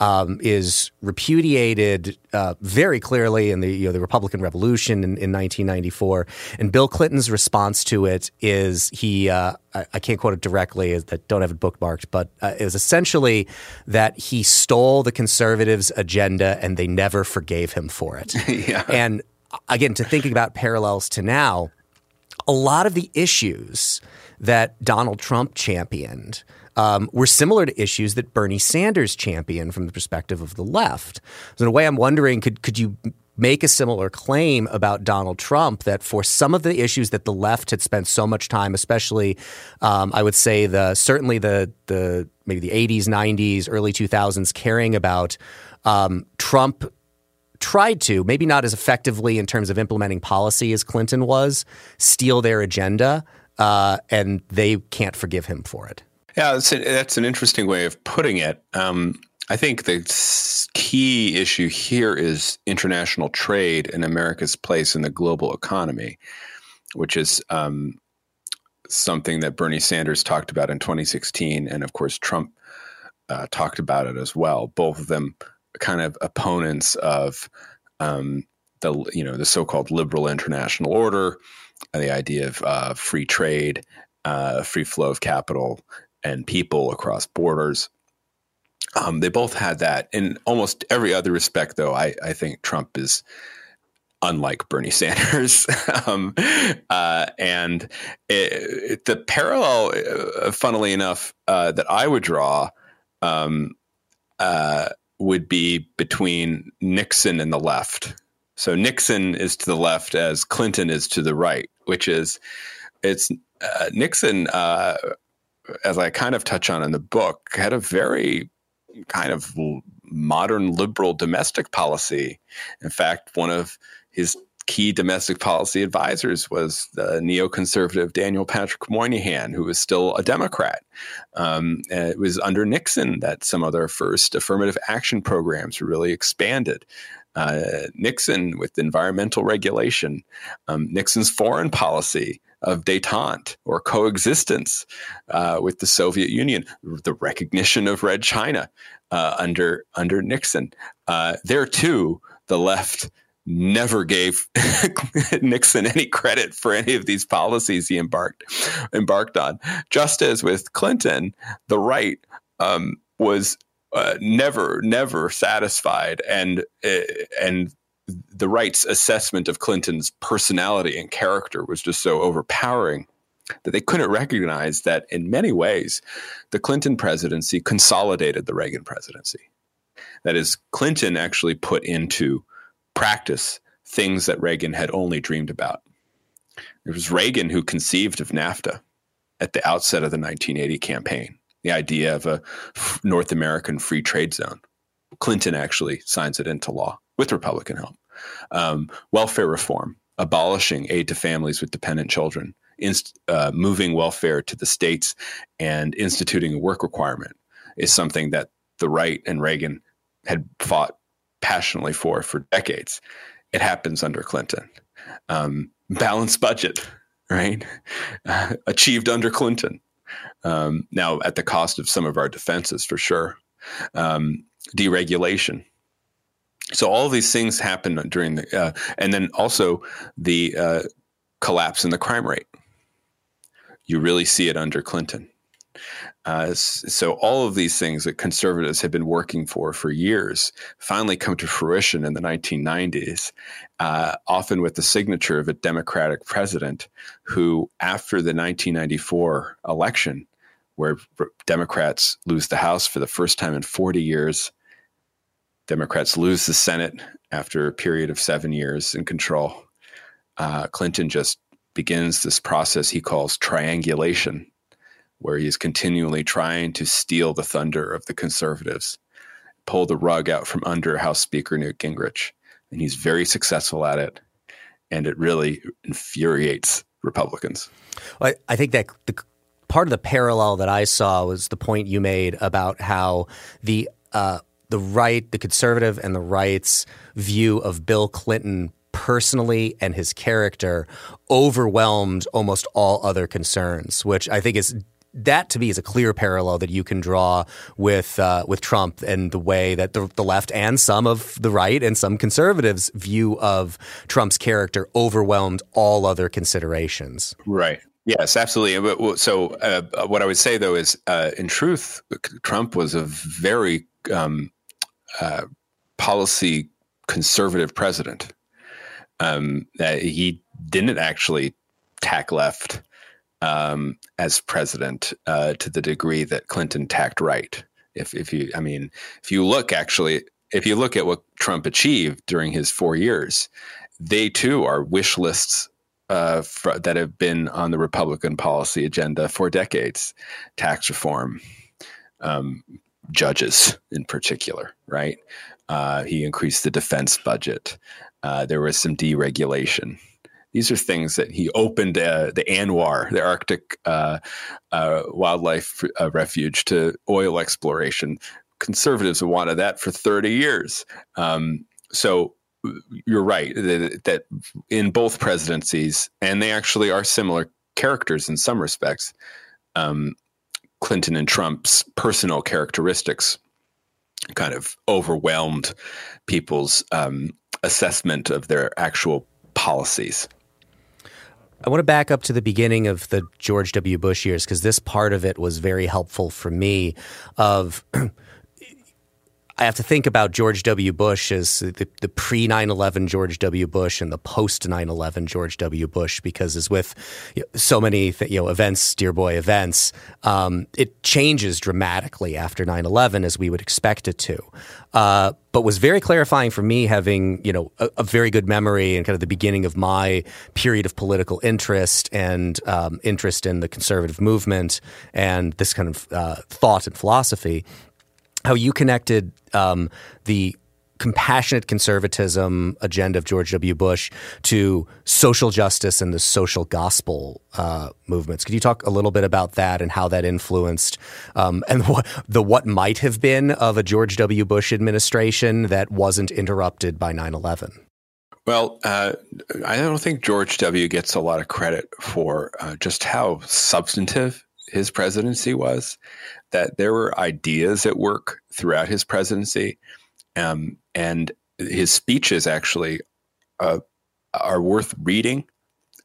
[0.00, 5.30] um, is repudiated uh, very clearly in the you know the Republican Revolution in, in
[5.30, 6.26] 1994,
[6.58, 10.96] and Bill Clinton's response to it is he uh, I, I, can't quote it directly,
[10.96, 13.46] I don't have it bookmarked, but uh, it was essentially
[13.86, 18.34] that he stole the conservatives' agenda and they never forgave him for it.
[18.68, 18.84] yeah.
[18.88, 19.22] And
[19.68, 21.70] again, to thinking about parallels to now
[22.50, 24.00] a lot of the issues
[24.40, 26.42] that Donald Trump championed
[26.74, 31.20] um, were similar to issues that Bernie Sanders championed from the perspective of the left.
[31.54, 32.96] So in a way, I'm wondering, could could you
[33.36, 37.32] make a similar claim about Donald Trump that for some of the issues that the
[37.32, 39.38] left had spent so much time, especially,
[39.80, 44.96] um, I would say the certainly the the maybe the 80s, 90s, early 2000s, caring
[44.96, 45.36] about
[45.84, 46.84] um, Trump
[47.60, 51.64] tried to, maybe not as effectively in terms of implementing policy as Clinton was,
[51.98, 53.24] steal their agenda,
[53.58, 56.02] uh, and they can't forgive him for it.
[56.36, 58.62] Yeah, that's, a, that's an interesting way of putting it.
[58.72, 65.10] Um, I think the key issue here is international trade and America's place in the
[65.10, 66.18] global economy,
[66.94, 67.94] which is um,
[68.88, 72.52] something that Bernie Sanders talked about in 2016, and of course Trump
[73.28, 74.68] uh, talked about it as well.
[74.68, 75.34] Both of them
[75.78, 77.48] kind of opponents of
[78.00, 78.44] um,
[78.80, 81.38] the you know the so-called liberal international order,
[81.92, 83.82] the idea of uh, free trade,
[84.24, 85.80] uh, free flow of capital
[86.24, 87.88] and people across borders.
[88.96, 91.94] Um, they both had that in almost every other respect, though.
[91.94, 93.22] I, I think Trump is
[94.22, 95.66] unlike Bernie Sanders.
[96.06, 96.34] um,
[96.90, 97.84] uh, and
[98.28, 99.92] it, it, the parallel,
[100.42, 102.70] uh, funnily enough, uh, that I would draw
[103.22, 103.72] um,
[104.38, 104.90] uh,
[105.20, 108.14] would be between Nixon and the left.
[108.56, 112.40] So Nixon is to the left as Clinton is to the right, which is
[113.02, 114.96] it's uh, Nixon, uh,
[115.84, 118.50] as I kind of touch on in the book, had a very
[119.08, 119.54] kind of
[120.04, 122.40] modern liberal domestic policy.
[122.82, 123.78] In fact, one of
[124.10, 124.36] his
[124.70, 130.84] key domestic policy advisors was the neoconservative Daniel Patrick Moynihan, who was still a Democrat.
[131.34, 136.12] Um, it was under Nixon that some of their first affirmative action programs were really
[136.12, 136.86] expanded.
[137.34, 140.22] Uh, Nixon with environmental regulation,
[140.68, 144.86] um, Nixon's foreign policy of detente or coexistence
[145.30, 146.64] uh, with the Soviet Union,
[147.02, 148.70] the recognition of Red China
[149.10, 150.72] uh, under under Nixon.
[151.08, 153.10] Uh, there too, the left
[153.50, 154.46] never gave
[155.42, 158.44] Nixon any credit for any of these policies he embarked
[158.92, 159.58] embarked on.
[159.90, 161.34] Just as with Clinton,
[161.68, 162.18] the right
[162.58, 163.58] um, was
[163.92, 167.00] uh, never never satisfied, and uh,
[167.40, 167.74] and
[168.32, 173.06] the right's assessment of Clinton's personality and character was just so overpowering
[173.64, 176.00] that they couldn't recognize that in many ways
[176.50, 179.50] the Clinton presidency consolidated the Reagan presidency.
[180.24, 182.44] That is, Clinton actually put into
[182.94, 185.82] practice things that Reagan had only dreamed about.
[186.86, 188.80] It was Reagan who conceived of NAFTA
[189.40, 192.42] at the outset of the 1980 campaign, the idea of a
[193.02, 194.60] North American free trade zone.
[195.18, 197.96] Clinton actually signs it into law with Republican help.
[198.50, 204.56] Um, welfare reform, abolishing aid to families with dependent children, inst- uh, moving welfare to
[204.56, 205.14] the states,
[205.58, 207.36] and instituting a work requirement
[207.76, 209.80] is something that the right and Reagan
[210.26, 210.96] had fought
[211.40, 213.00] passionately for for decades.
[213.52, 214.68] It happens under Clinton.
[215.28, 216.86] Um, balanced budget,
[217.28, 217.64] right?
[218.66, 219.80] Achieved under Clinton.
[220.44, 223.36] Um, now, at the cost of some of our defenses, for sure.
[223.94, 224.44] Um,
[224.76, 225.64] deregulation.
[226.72, 229.82] So all these things happen during the, uh, and then also
[230.16, 230.82] the uh,
[231.40, 232.46] collapse in the crime rate.
[233.86, 235.28] You really see it under Clinton.
[236.24, 241.16] Uh, so all of these things that conservatives have been working for for years finally
[241.16, 243.32] come to fruition in the 1990s,
[243.78, 246.88] uh, often with the signature of a Democratic president
[247.22, 250.26] who, after the 1994 election,
[250.76, 250.96] where
[251.46, 254.52] Democrats lose the House for the first time in 40 years,
[255.66, 257.00] Democrats lose the Senate
[257.32, 259.54] after a period of seven years in control.
[260.36, 261.38] Uh, Clinton just
[261.74, 264.49] begins this process he calls triangulation
[265.20, 268.98] where he's continually trying to steal the thunder of the conservatives,
[269.66, 272.32] pull the rug out from under House Speaker Newt Gingrich.
[272.70, 274.20] And he's very successful at it.
[274.90, 277.70] And it really infuriates Republicans.
[278.20, 279.14] I, I think that the
[279.68, 283.26] part of the parallel that I saw was the point you made about how
[283.62, 289.94] the uh, the right, the conservative, and the right's view of Bill Clinton personally and
[289.94, 290.86] his character
[291.30, 294.74] overwhelmed almost all other concerns, which I think is
[295.12, 297.44] that to me is a clear parallel that you can draw
[297.76, 301.50] with uh, with Trump and the way that the, the, left and some of the
[301.50, 307.34] right and some conservatives view of Trump's character overwhelmed all other considerations.
[307.46, 307.80] Right.
[308.06, 309.16] Yes, absolutely.
[309.16, 312.00] So, uh, what I would say though is, uh, in truth,
[312.42, 314.50] Trump was a very um,
[315.20, 315.42] uh,
[315.98, 316.70] policy
[317.08, 318.32] conservative president.
[319.18, 321.54] Um, he didn't actually
[322.00, 322.80] tack left
[323.42, 327.64] um, as president uh, to the degree that Clinton tacked right.
[327.94, 328.90] If if you, I mean,
[329.22, 333.48] if you look actually, if you look at what Trump achieved during his four years,
[333.98, 335.68] they too are wish lists
[336.08, 336.42] uh,
[336.82, 340.14] that have been on the Republican policy agenda for decades.
[340.56, 341.40] Tax reform,
[342.20, 342.62] um,
[343.10, 345.18] judges in particular, right?
[345.68, 347.78] Uh, he increased the defense budget.
[348.22, 349.98] Uh, there was some deregulation
[350.52, 354.18] these are things that he opened uh, the ANWR, the Arctic uh,
[354.72, 358.18] uh, Wildlife uh, Refuge, to oil exploration.
[358.58, 360.84] Conservatives have wanted that for 30 years.
[361.16, 362.34] Um, so
[363.06, 364.24] you're right that, that,
[364.68, 369.12] in both presidencies, and they actually are similar characters in some respects,
[369.76, 370.14] um,
[370.80, 373.38] Clinton and Trump's personal characteristics
[374.34, 375.72] kind of overwhelmed
[376.26, 377.30] people's um,
[377.62, 380.28] assessment of their actual policies.
[381.62, 383.98] I want to back up to the beginning of the George W.
[383.98, 386.94] Bush years because this part of it was very helpful for me.
[387.36, 387.84] Of
[389.60, 390.90] I have to think about George W.
[390.90, 393.66] Bush as the, the pre 9 11 George W.
[393.66, 395.86] Bush and the post 9 11 George W.
[395.86, 396.94] Bush, because as with
[397.36, 399.92] you know, so many th- you know, events, dear boy events,
[400.22, 404.42] um, it changes dramatically after 9 11 as we would expect it to.
[404.94, 408.96] Uh, but was very clarifying for me having you know a, a, very good memory
[408.96, 413.60] and kind of the beginning of my period of political interest and um, interest in
[413.60, 414.80] the conservative movement
[415.12, 417.64] and this kind of uh, thought and philosophy
[418.44, 419.90] how you connected um,
[420.24, 420.56] the
[421.00, 423.74] compassionate conservatism agenda of George W.
[423.74, 424.10] Bush
[424.42, 428.44] to social justice and the social gospel uh, movements.
[428.44, 430.98] Could you talk a little bit about that and how that influenced
[431.34, 434.44] um, and what, the what might have been of a George W.
[434.44, 437.86] Bush administration that wasn't interrupted by 9 11?
[438.46, 439.12] Well, uh,
[439.64, 440.88] I don't think George W.
[440.88, 445.98] gets a lot of credit for uh, just how substantive his presidency was
[446.52, 449.78] that there were ideas at work throughout his presidency,
[450.36, 453.00] um, and his speeches actually
[453.60, 453.80] uh,
[454.34, 455.44] are worth reading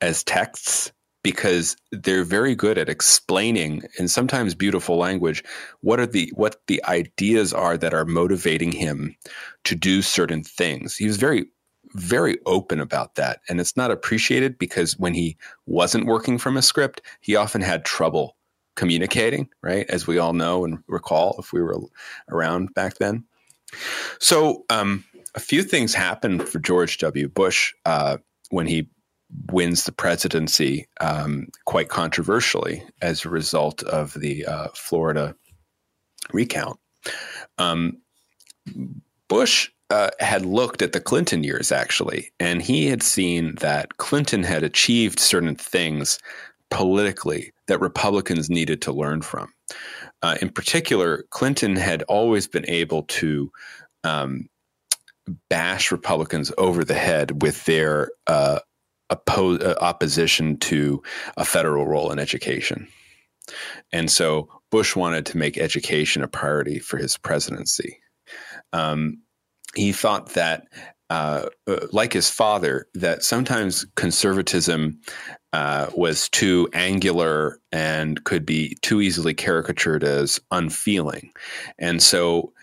[0.01, 0.91] as texts
[1.24, 5.43] because they're very good at explaining in sometimes beautiful language
[5.82, 9.16] what are the what the ideas are that are motivating him
[9.63, 10.95] to do certain things.
[10.95, 11.45] He was very
[11.93, 15.36] very open about that and it's not appreciated because when he
[15.66, 18.36] wasn't working from a script, he often had trouble
[18.76, 19.86] communicating, right?
[19.89, 21.78] As we all know and recall if we were
[22.30, 23.23] around back then.
[24.19, 25.03] So, um,
[25.34, 27.28] a few things happened for George W.
[27.28, 28.17] Bush uh,
[28.51, 28.89] when he
[29.51, 35.36] wins the presidency um, quite controversially as a result of the uh, Florida
[36.32, 36.80] recount.
[37.57, 37.97] Um,
[39.28, 44.43] Bush uh, had looked at the Clinton years actually, and he had seen that Clinton
[44.43, 46.17] had achieved certain things
[46.70, 49.53] politically that Republicans needed to learn from.
[50.22, 53.51] Uh, in particular, Clinton had always been able to
[54.03, 54.47] um,
[55.49, 58.59] bash Republicans over the head with their uh,
[59.11, 61.01] oppo- uh, opposition to
[61.38, 62.88] a federal role in education.
[63.91, 67.99] And so Bush wanted to make education a priority for his presidency.
[68.74, 69.22] Um,
[69.76, 70.68] he thought that
[71.10, 71.47] uh,
[71.91, 74.99] like his father, that sometimes conservatism
[75.53, 81.32] uh, was too angular and could be too easily caricatured as unfeeling.
[81.78, 82.53] And so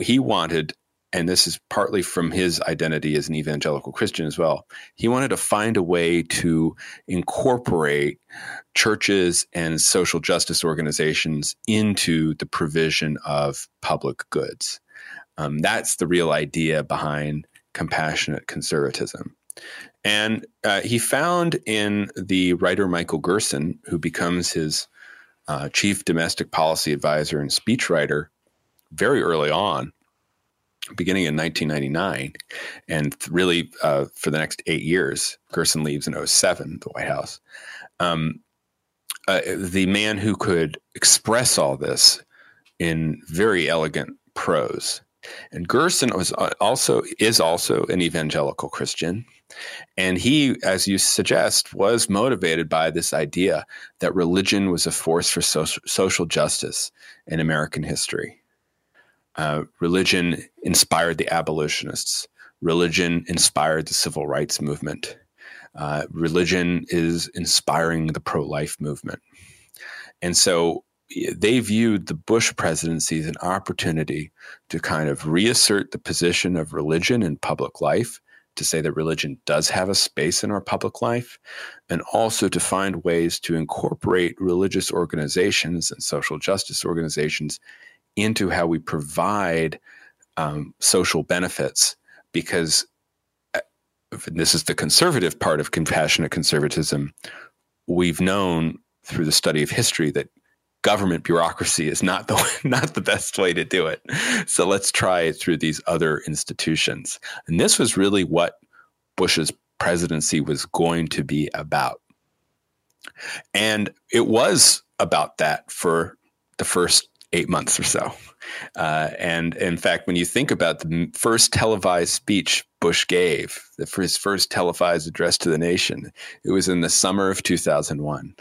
[0.00, 0.72] he wanted,
[1.12, 5.28] and this is partly from his identity as an evangelical Christian as well, he wanted
[5.28, 6.74] to find a way to
[7.06, 8.18] incorporate
[8.74, 14.80] churches and social justice organizations into the provision of public goods.
[15.36, 19.36] Um, that's the real idea behind compassionate conservatism.
[20.04, 24.88] And uh, he found in the writer Michael Gerson, who becomes his
[25.48, 28.26] uh, chief domestic policy advisor and speechwriter
[28.92, 29.92] very early on,
[30.96, 32.32] beginning in 1999,
[32.88, 35.38] and really uh, for the next eight years.
[35.52, 37.40] Gerson leaves in 07, the White House.
[37.98, 38.40] Um,
[39.28, 42.22] uh, the man who could express all this
[42.78, 45.02] in very elegant prose
[45.52, 49.24] and Gerson was uh, also is also an evangelical Christian,
[49.96, 53.66] And he, as you suggest, was motivated by this idea
[53.98, 56.90] that religion was a force for social, social justice
[57.26, 58.40] in American history.
[59.36, 62.26] Uh, religion inspired the abolitionists.
[62.60, 65.18] Religion inspired the civil rights movement.
[65.74, 69.20] Uh, religion is inspiring the pro life movement.
[70.20, 70.84] And so
[71.34, 74.30] they viewed the Bush presidency as an opportunity
[74.68, 78.20] to kind of reassert the position of religion in public life,
[78.56, 81.38] to say that religion does have a space in our public life,
[81.88, 87.58] and also to find ways to incorporate religious organizations and social justice organizations
[88.16, 89.78] into how we provide
[90.36, 91.96] um, social benefits.
[92.32, 92.86] Because
[93.54, 93.60] uh,
[94.26, 97.12] this is the conservative part of compassionate conservatism.
[97.88, 100.28] We've known through the study of history that
[100.82, 104.02] government bureaucracy is not the not the best way to do it.
[104.46, 107.18] So let's try it through these other institutions.
[107.46, 108.58] And this was really what
[109.16, 112.00] Bush's presidency was going to be about.
[113.54, 116.16] And it was about that for
[116.58, 118.12] the first eight months or so.
[118.76, 123.86] Uh, and in fact, when you think about the first televised speech Bush gave, the,
[124.00, 126.10] his first televised address to the nation,
[126.44, 128.34] it was in the summer of 2001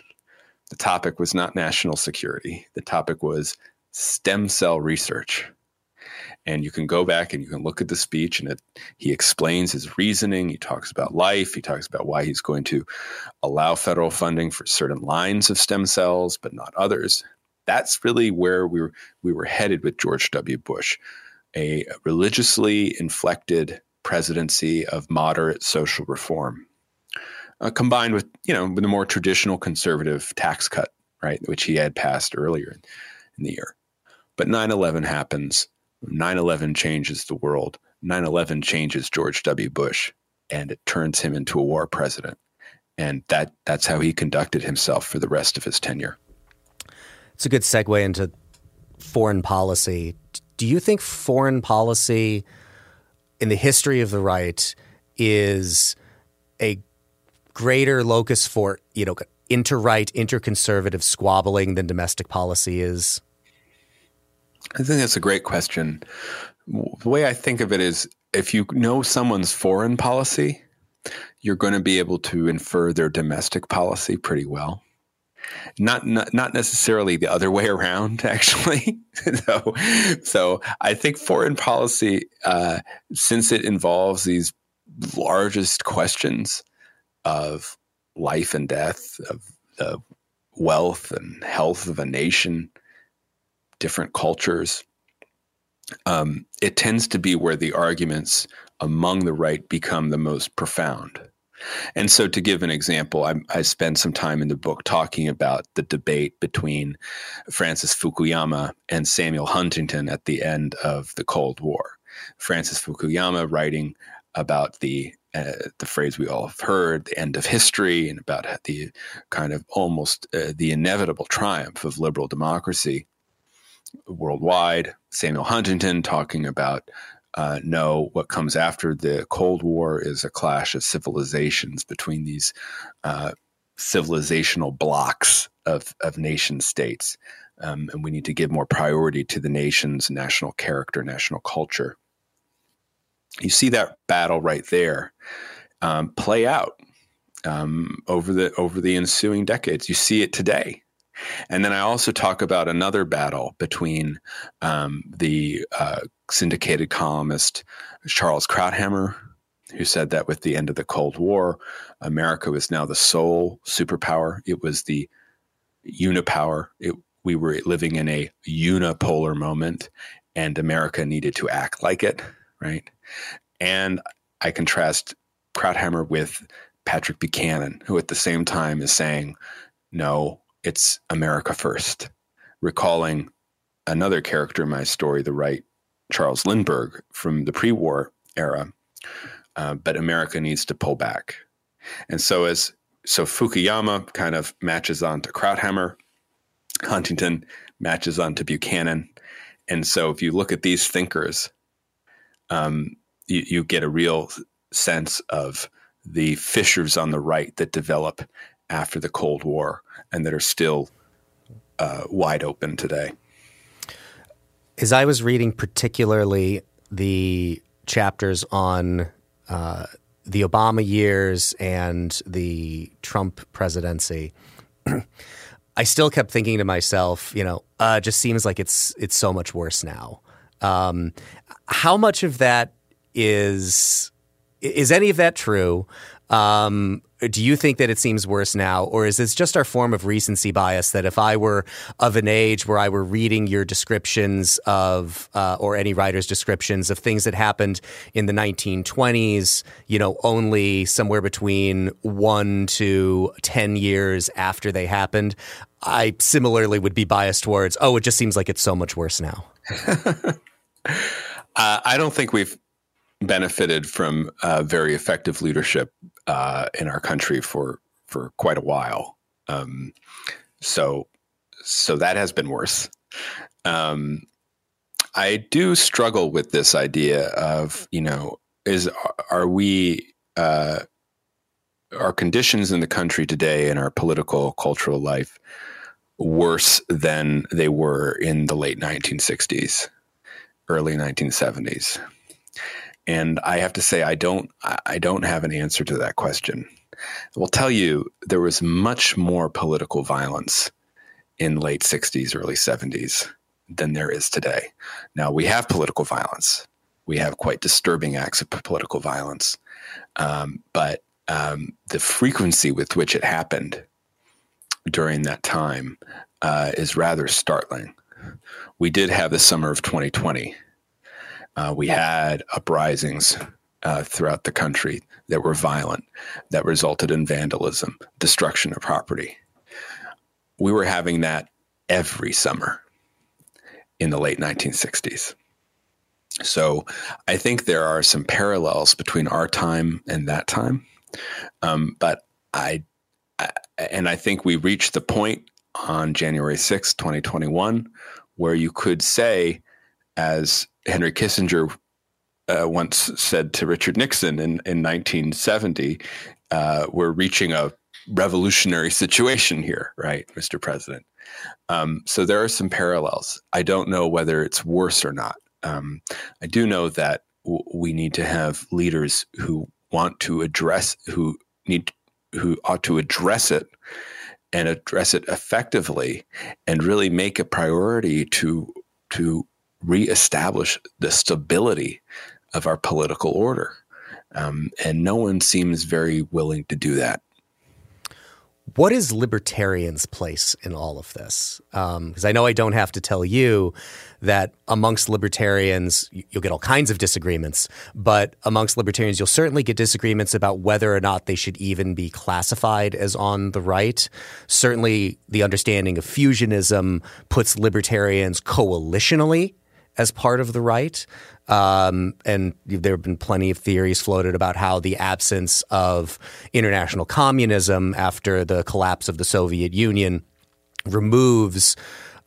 [0.70, 2.68] the topic was not national security.
[2.76, 3.58] The topic was
[3.92, 5.52] stem cell research.
[6.46, 8.62] And you can go back and you can look at the speech, and it,
[8.98, 10.50] he explains his reasoning.
[10.50, 11.54] He talks about life.
[11.54, 12.86] He talks about why he's going to
[13.44, 17.24] allow federal funding for certain lines of stem cells, but not others.
[17.68, 20.58] That's really where we were, we were headed with George W.
[20.58, 20.98] Bush,
[21.56, 26.66] a religiously inflected presidency of moderate social reform
[27.62, 30.90] uh, combined with you know with a more traditional conservative tax cut,
[31.22, 32.82] right, which he had passed earlier in,
[33.38, 33.76] in the year.
[34.38, 35.68] But 9/11 happens.
[36.06, 37.78] 9/11 changes the world.
[38.04, 39.70] 9/11 changes George W.
[39.70, 40.14] Bush,
[40.50, 42.38] and it turns him into a war president.
[42.98, 46.18] And that that's how he conducted himself for the rest of his tenure.
[47.34, 48.32] It's a good segue into
[48.98, 50.16] foreign policy.
[50.58, 52.44] Do you think foreign policy
[53.40, 54.76] in the history of the right
[55.18, 55.96] is
[56.62, 56.80] a
[57.60, 59.16] greater locus for you know
[59.50, 63.20] inter-right, inter-conservative squabbling than domestic policy is?
[64.76, 66.02] I think that's a great question.
[66.68, 70.62] The way I think of it is if you know someone's foreign policy,
[71.42, 74.82] you're going to be able to infer their domestic policy pretty well.
[75.80, 79.00] Not not, not necessarily the other way around, actually.
[79.46, 79.74] so,
[80.24, 82.80] so I think foreign policy, uh,
[83.12, 84.54] since it involves these
[85.18, 86.64] largest questions,
[87.26, 87.78] of
[88.16, 89.44] life and death, of
[89.78, 90.00] the
[90.56, 92.70] wealth and health of a nation,
[93.80, 94.84] different cultures.
[96.06, 98.48] Um, it tends to be where the arguments
[98.80, 101.20] among the right become the most profound.
[101.96, 105.28] And so, to give an example, I, I spend some time in the book talking
[105.28, 106.98] about the debate between
[107.52, 111.98] Francis Fukuyama and Samuel Huntington at the end of the Cold War.
[112.38, 113.96] Francis Fukuyama writing
[114.36, 118.46] about the uh, the phrase we all have heard, the end of history, and about
[118.64, 118.92] the
[119.30, 123.06] kind of almost uh, the inevitable triumph of liberal democracy
[124.08, 124.94] worldwide.
[125.12, 126.90] Samuel Huntington talking about
[127.36, 132.54] uh, no, what comes after the Cold War is a clash of civilizations between these
[133.04, 133.32] uh,
[133.78, 137.18] civilizational blocs of, of nation states.
[137.62, 141.98] Um, and we need to give more priority to the nation's national character, national culture
[143.42, 145.14] you see that battle right there
[145.82, 146.80] um, play out
[147.46, 149.88] um, over the over the ensuing decades.
[149.88, 150.82] You see it today.
[151.50, 154.20] And then I also talk about another battle between
[154.62, 156.02] um, the uh,
[156.32, 157.66] syndicated columnist
[158.08, 159.16] Charles Krauthammer,
[159.76, 161.60] who said that with the end of the Cold War,
[162.00, 164.40] America was now the sole superpower.
[164.46, 165.10] It was the
[165.86, 166.68] unipower.
[166.80, 169.90] It, we were living in a unipolar moment,
[170.36, 172.22] and America needed to act like it
[172.62, 172.90] right?
[173.60, 174.02] And
[174.42, 175.16] I contrast
[175.56, 176.46] Krauthammer with
[176.86, 179.36] Patrick Buchanan, who at the same time is saying,
[179.92, 182.10] no, it's America first,
[182.62, 183.30] recalling
[183.88, 185.64] another character in my story, the right
[186.12, 188.72] Charles Lindbergh from the pre war era.
[189.56, 191.36] Uh, but America needs to pull back.
[192.10, 192.74] And so as
[193.06, 195.96] so Fukuyama kind of matches on to Krauthammer,
[196.84, 197.46] Huntington
[197.80, 199.10] matches on to Buchanan.
[199.68, 201.50] And so if you look at these thinkers,
[202.50, 202.96] um,
[203.28, 204.30] you, you get a real
[204.72, 205.70] sense of
[206.06, 208.22] the fissures on the right that develop
[208.70, 209.82] after the Cold War
[210.12, 210.90] and that are still
[211.78, 213.12] uh, wide open today.
[214.78, 219.08] As I was reading, particularly the chapters on
[219.50, 219.86] uh,
[220.26, 224.34] the Obama years and the Trump presidency,
[225.78, 229.16] I still kept thinking to myself, you know, uh, it just seems like it's it's
[229.16, 230.22] so much worse now.
[230.62, 231.14] Um,
[231.68, 232.74] how much of that
[233.14, 234.12] is
[234.62, 235.88] is any of that true?
[236.30, 239.94] Um, do you think that it seems worse now, or is this just our form
[239.94, 241.66] of recency bias that if I were
[242.00, 246.90] of an age where I were reading your descriptions of, uh, or any writer's descriptions
[246.90, 247.82] of things that happened
[248.14, 255.36] in the 1920s, you know, only somewhere between one to 10 years after they happened,
[255.84, 259.20] I similarly would be biased towards, oh, it just seems like it's so much worse
[259.20, 259.46] now?
[260.86, 262.58] uh, I don't think we've
[263.22, 265.94] benefited from uh, very effective leadership
[266.28, 269.18] uh, in our country for for quite a while.
[269.48, 269.94] Um,
[270.62, 271.08] so
[271.64, 272.90] so that has been worse.
[273.66, 274.24] Um,
[275.16, 278.90] I do struggle with this idea of you know is
[279.32, 280.80] are we uh,
[281.98, 285.40] our conditions in the country today in our political cultural life
[286.18, 289.88] worse than they were in the late 1960s,
[290.70, 292.00] early 1970s.
[293.08, 294.52] And I have to say, I don't,
[294.86, 296.68] I don't have an answer to that question.
[296.94, 300.72] I will tell you, there was much more political violence
[301.38, 303.28] in late 60s, early 70s
[303.68, 304.68] than there is today.
[305.16, 306.68] Now we have political violence.
[307.06, 309.58] We have quite disturbing acts of political violence,
[310.18, 313.84] um, but um, the frequency with which it happened
[314.92, 315.98] during that time
[316.42, 317.94] uh, is rather startling.
[318.80, 320.56] We did have the summer of 2020
[321.60, 323.38] uh, we had uprisings
[323.84, 326.06] uh, throughout the country that were violent,
[326.52, 329.36] that resulted in vandalism, destruction of property.
[330.58, 331.50] We were having that
[331.90, 332.82] every summer
[334.00, 335.36] in the late 1960s.
[336.42, 336.86] So
[337.28, 340.86] I think there are some parallels between our time and that time.
[341.62, 342.22] Um, but
[342.54, 342.84] I,
[343.38, 343.50] I,
[343.92, 347.90] and I think we reached the point on January 6, 2021,
[348.40, 349.62] where you could say,
[350.16, 351.78] as Henry Kissinger
[352.48, 356.00] uh, once said to Richard Nixon in, in 1970,
[356.50, 357.74] uh, we're reaching a
[358.08, 360.60] revolutionary situation here, right, Mr.
[360.60, 361.06] President?
[361.68, 363.42] Um, so there are some parallels.
[363.52, 365.36] I don't know whether it's worse or not.
[365.64, 366.02] Um,
[366.42, 371.38] I do know that w- we need to have leaders who want to address, who
[371.68, 371.92] need,
[372.32, 373.68] who ought to address it
[374.54, 376.26] and address it effectively
[376.68, 378.74] and really make a priority to
[379.12, 379.46] to
[379.84, 382.02] reestablish the stability
[382.54, 383.74] of our political order.
[384.36, 387.22] Um, and no one seems very willing to do that.
[388.76, 391.60] What is libertarians' place in all of this?
[391.72, 393.74] Because um, I know I don't have to tell you
[394.22, 399.78] that amongst libertarians, you'll get all kinds of disagreements, but amongst libertarians, you'll certainly get
[399.78, 404.10] disagreements about whether or not they should even be classified as on the right.
[404.48, 409.54] Certainly, the understanding of fusionism puts libertarians coalitionally
[409.98, 411.06] as part of the right.
[411.48, 416.20] Um, and there have been plenty of theories floated about how the absence of
[416.54, 420.24] international communism after the collapse of the Soviet Union
[420.86, 421.76] removes,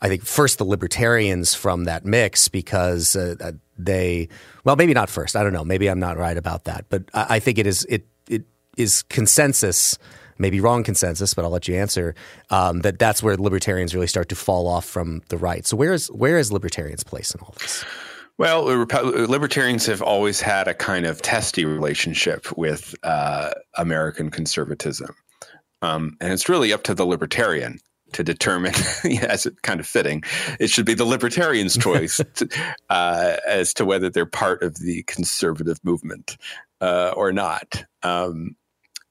[0.03, 4.29] I think, first the libertarians from that mix because uh, uh they,
[4.65, 5.35] well, maybe not first.
[5.35, 5.65] I don't know.
[5.65, 8.45] Maybe I'm not right about that, but I, I think it is it it
[8.77, 9.97] is consensus
[10.39, 12.15] maybe wrong consensus, but I'll let you answer.
[12.51, 15.67] Um, that that's where libertarians really start to fall off from the right.
[15.67, 17.85] So where is where is libertarians' place in all this?
[18.39, 25.15] Well, libertarians have always had a kind of testy relationship with uh, American conservatism,
[25.81, 27.79] um, and it's really up to the libertarian
[28.13, 28.75] to determine,
[29.23, 30.23] as it kind of fitting,
[30.61, 32.49] it should be the libertarian's choice to,
[32.91, 36.37] uh, as to whether they're part of the conservative movement
[36.81, 37.85] uh, or not.
[38.03, 38.57] Um,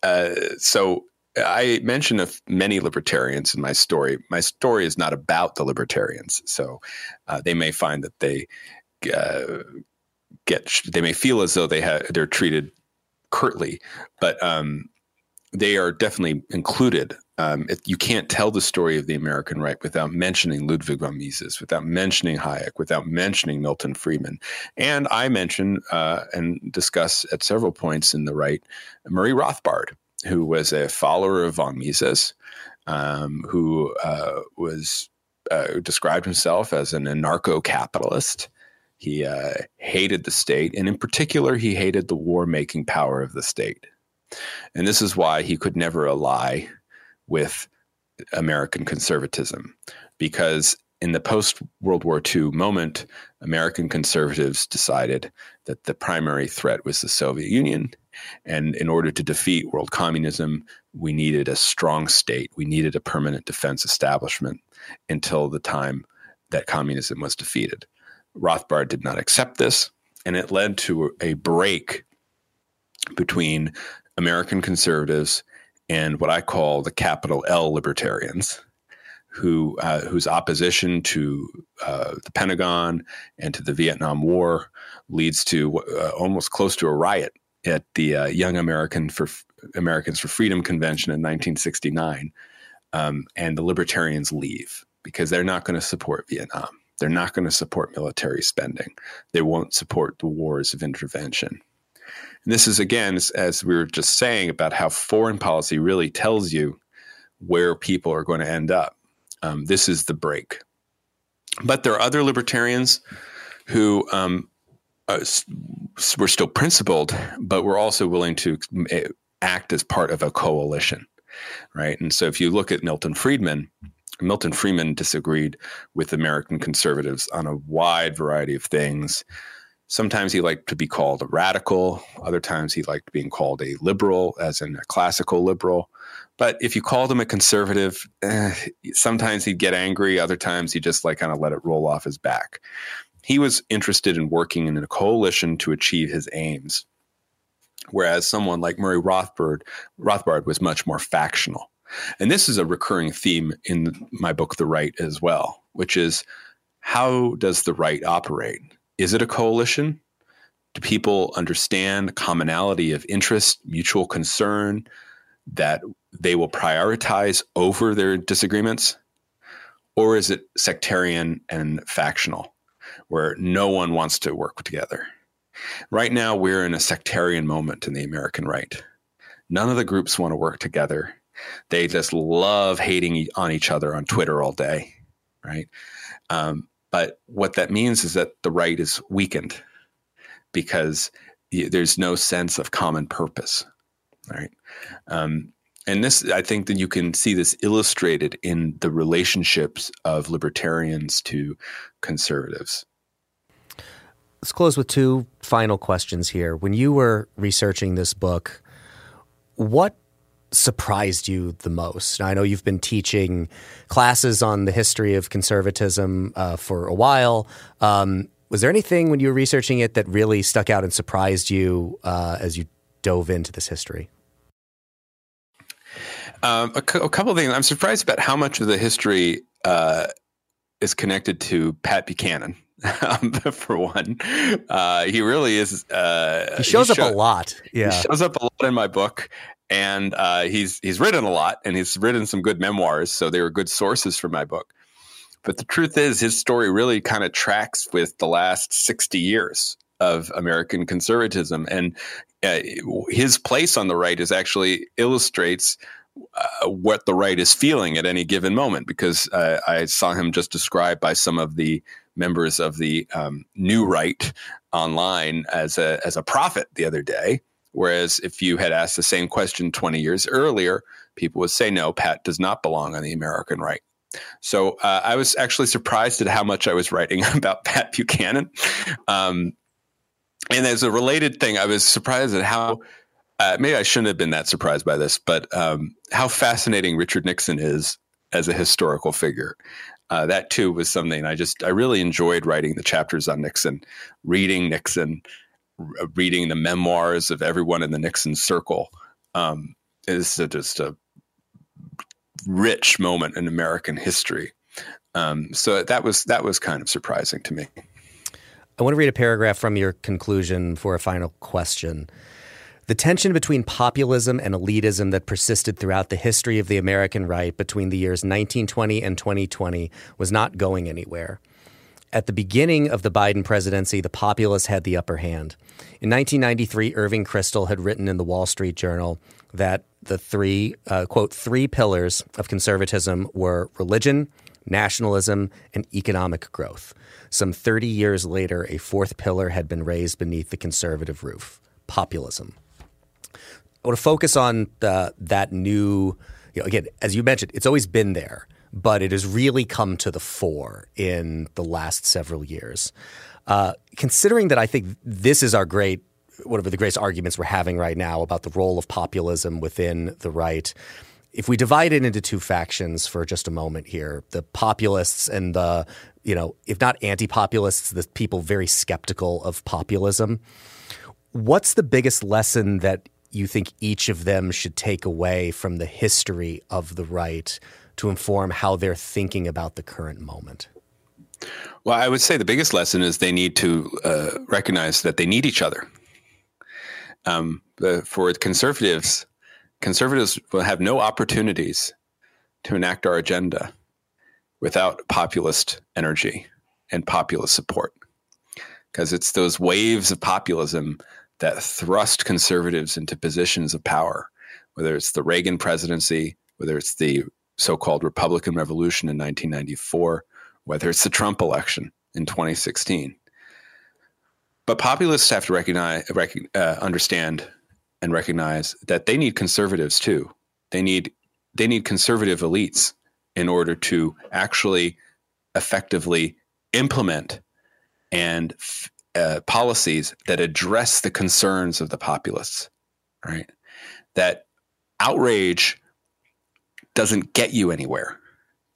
[0.04, 1.06] uh, so
[1.38, 4.18] I mention of many libertarians in my story.
[4.30, 6.80] My story is not about the libertarians, so
[7.28, 8.48] uh, they may find that they
[9.14, 9.64] uh,
[10.46, 12.72] get they may feel as though they have they're treated
[13.30, 13.80] curtly,
[14.20, 14.90] but um,
[15.54, 17.16] they are definitely included.
[17.42, 21.18] Um, it, you can't tell the story of the American right without mentioning Ludwig von
[21.18, 24.40] Mises, without mentioning Hayek, without mentioning Milton Friedman.
[24.78, 28.62] And I mention uh, and discuss at several points in the right
[29.08, 29.96] Murray Rothbard,
[30.28, 32.34] who was a follower of von Mises,
[32.86, 35.10] um, who uh, was
[35.50, 38.50] uh, described himself as an anarcho-capitalist.
[38.98, 43.42] He uh, hated the state, and in particular, he hated the war-making power of the
[43.42, 43.88] state.
[44.76, 46.68] And this is why he could never ally
[47.28, 47.68] with
[48.34, 49.76] American conservatism,
[50.18, 53.06] because in the post World War II moment,
[53.42, 55.32] American conservatives decided
[55.66, 57.92] that the primary threat was the Soviet Union
[58.46, 62.52] And in order to defeat world communism, we needed a strong state.
[62.56, 64.62] We needed a permanent defense establishment
[65.10, 66.06] until the time
[66.50, 67.86] that communism was defeated.
[68.38, 69.92] Rothbard did not accept this,
[70.26, 72.06] and it led to a break
[73.16, 73.74] between
[74.18, 75.44] American conservatives
[75.92, 78.62] and what I call the capital L libertarians,
[79.28, 81.50] who uh, whose opposition to
[81.86, 83.04] uh, the Pentagon
[83.38, 84.72] and to the Vietnam War
[85.10, 87.34] leads to uh, almost close to a riot
[87.66, 89.28] at the uh, Young American for
[89.76, 92.32] Americans for Freedom convention in 1969,
[92.94, 96.70] um, and the libertarians leave because they're not going to support Vietnam.
[97.02, 98.96] They're not going to support military spending.
[99.34, 101.62] They won't support the wars of intervention.
[102.46, 106.52] And this is again, as, we were just saying about how foreign policy really tells
[106.52, 106.80] you
[107.40, 108.98] where people are going to end up.
[109.44, 110.60] Um, this is the break.
[111.64, 113.02] But there are other libertarians
[113.68, 114.50] who um,
[115.08, 115.24] uh,
[116.18, 118.58] were still principled, but were also willing to
[118.90, 119.08] eh,
[119.42, 121.06] act as part of a coalition,
[121.76, 122.00] right?
[122.00, 123.70] And so if you look at Milton Friedman,
[124.22, 125.58] Milton Friedman disagreed
[125.96, 129.26] with American conservatives on a wide variety of things.
[129.92, 132.02] Sometimes he liked to be called a radical.
[132.24, 135.90] Other times he liked being called a liberal, as in a classical liberal.
[136.38, 138.56] But if you called him a conservative, eh,
[138.94, 140.18] sometimes he'd get angry.
[140.18, 142.62] Other times he just like kind of let it roll off his back.
[143.22, 146.86] He was interested in working in a coalition to achieve his aims,
[147.90, 149.64] whereas someone like Murray Rothbard,
[150.00, 151.70] Rothbard was much more factional.
[152.18, 156.24] And this is a recurring theme in my book, The Right, as well, which is
[156.80, 158.62] how does the right operate?
[159.02, 160.00] Is it a coalition?
[160.76, 164.88] Do people understand commonality of interest, mutual concern
[165.54, 165.82] that
[166.20, 168.98] they will prioritize over their disagreements?
[169.96, 172.54] Or is it sectarian and factional,
[173.08, 175.08] where no one wants to work together?
[175.90, 178.84] Right now, we're in a sectarian moment in the American right.
[179.50, 181.16] None of the groups want to work together.
[181.72, 184.94] They just love hating on each other on Twitter all day,
[185.44, 185.68] right?
[186.30, 189.62] Um, but what that means is that the right is weakened
[190.52, 191.12] because
[191.52, 193.66] there's no sense of common purpose,
[194.30, 194.52] right?
[195.08, 195.54] Um,
[195.88, 201.22] and this, I think that you can see this illustrated in the relationships of libertarians
[201.24, 201.58] to
[202.02, 202.86] conservatives.
[204.42, 206.56] Let's close with two final questions here.
[206.56, 208.62] When you were researching this book,
[209.56, 209.96] what
[210.52, 212.20] surprised you the most?
[212.20, 213.48] Now, I know you've been teaching
[213.88, 217.48] classes on the history of conservatism uh, for a while.
[217.80, 221.50] Um, was there anything when you were researching it that really stuck out and surprised
[221.50, 222.66] you uh, as you
[223.02, 224.10] dove into this history?
[226.44, 227.54] Um, a, cu- a, couple of things.
[227.54, 230.08] I'm surprised about how much of the history uh,
[230.80, 232.56] is connected to Pat Buchanan.
[233.52, 234.18] For one,
[234.68, 235.86] uh, he really is.
[235.92, 237.62] Uh, he shows he up a lot.
[237.74, 239.30] Yeah, he shows up a lot in my book,
[239.72, 243.42] and uh, he's he's written a lot, and he's written some good memoirs, so they
[243.42, 244.74] were good sources for my book.
[245.44, 249.78] But the truth is, his story really kind of tracks with the last sixty years
[250.02, 251.98] of American conservatism, and
[252.44, 252.60] uh,
[253.08, 255.78] his place on the right is actually illustrates
[256.36, 260.34] uh, what the right is feeling at any given moment because uh, I saw him
[260.34, 261.82] just described by some of the
[262.18, 264.34] members of the um, new right
[264.74, 267.40] online as a as a prophet the other day.
[267.72, 270.84] Whereas if you had asked the same question 20 years earlier,
[271.16, 273.82] people would say, no, Pat does not belong on the American right.
[274.42, 278.50] So uh, I was actually surprised at how much I was writing about Pat Buchanan.
[279.08, 279.54] Um,
[280.50, 282.80] and as a related thing, I was surprised at how
[283.40, 287.26] uh, maybe I shouldn't have been that surprised by this, but um, how fascinating Richard
[287.26, 287.98] Nixon is
[288.34, 289.56] as a historical figure.
[290.10, 293.82] Uh, that too was something I just I really enjoyed writing the chapters on Nixon,
[294.26, 295.22] reading Nixon,
[296.16, 298.90] reading the memoirs of everyone in the Nixon circle.
[299.34, 299.76] Um,
[300.08, 300.96] is just a
[302.48, 304.52] rich moment in American history.
[305.14, 307.68] Um, so that was that was kind of surprising to me.
[308.80, 312.10] I want to read a paragraph from your conclusion for a final question.
[312.88, 317.56] The tension between populism and elitism that persisted throughout the history of the American right
[317.56, 321.40] between the years 1920 and 2020 was not going anywhere.
[322.14, 325.56] At the beginning of the Biden presidency, the populists had the upper hand.
[326.02, 329.18] In 1993, Irving Kristol had written in the Wall Street Journal
[329.54, 334.28] that the three, uh, quote, three pillars of conservatism were religion,
[334.66, 336.94] nationalism, and economic growth.
[337.30, 342.56] Some 30 years later, a fourth pillar had been raised beneath the conservative roof populism.
[343.34, 346.18] I want to focus on the, that new,
[346.54, 349.98] you know, again, as you mentioned, it's always been there, but it has really come
[349.98, 352.92] to the fore in the last several years.
[353.48, 356.04] Uh, considering that I think this is our great
[356.46, 360.32] of the greatest arguments we're having right now about the role of populism within the
[360.32, 360.74] right.
[361.34, 365.54] If we divide it into two factions for just a moment here, the populists and
[365.54, 365.86] the,
[366.24, 370.40] you know, if not anti populists, the people very skeptical of populism.
[371.32, 375.86] What's the biggest lesson that you think each of them should take away from the
[375.86, 377.60] history of the right
[377.98, 380.68] to inform how they're thinking about the current moment?
[381.84, 385.26] Well, I would say the biggest lesson is they need to uh, recognize that they
[385.26, 385.88] need each other.
[387.26, 387.62] Um,
[388.06, 389.26] for conservatives,
[389.80, 391.94] conservatives will have no opportunities
[392.64, 393.74] to enact our agenda
[394.60, 396.46] without populist energy
[396.92, 397.94] and populist support.
[398.92, 401.00] Because it's those waves of populism
[401.40, 404.30] that thrust conservatives into positions of power,
[404.76, 407.24] whether it's the Reagan presidency, whether it's the
[407.62, 410.24] so called Republican Revolution in 1994,
[410.66, 413.16] whether it's the Trump election in 2016.
[414.66, 416.10] But populists have to recognize,
[416.56, 417.48] uh, understand,
[418.02, 420.32] and recognize that they need conservatives too.
[420.72, 421.12] They need
[421.54, 422.94] they need conservative elites
[423.36, 424.98] in order to actually
[425.54, 426.38] effectively
[426.72, 427.42] implement
[428.12, 428.56] and
[429.16, 432.70] uh, policies that address the concerns of the populists.
[433.26, 433.50] Right,
[434.16, 434.46] that
[435.00, 435.82] outrage
[436.94, 438.18] doesn't get you anywhere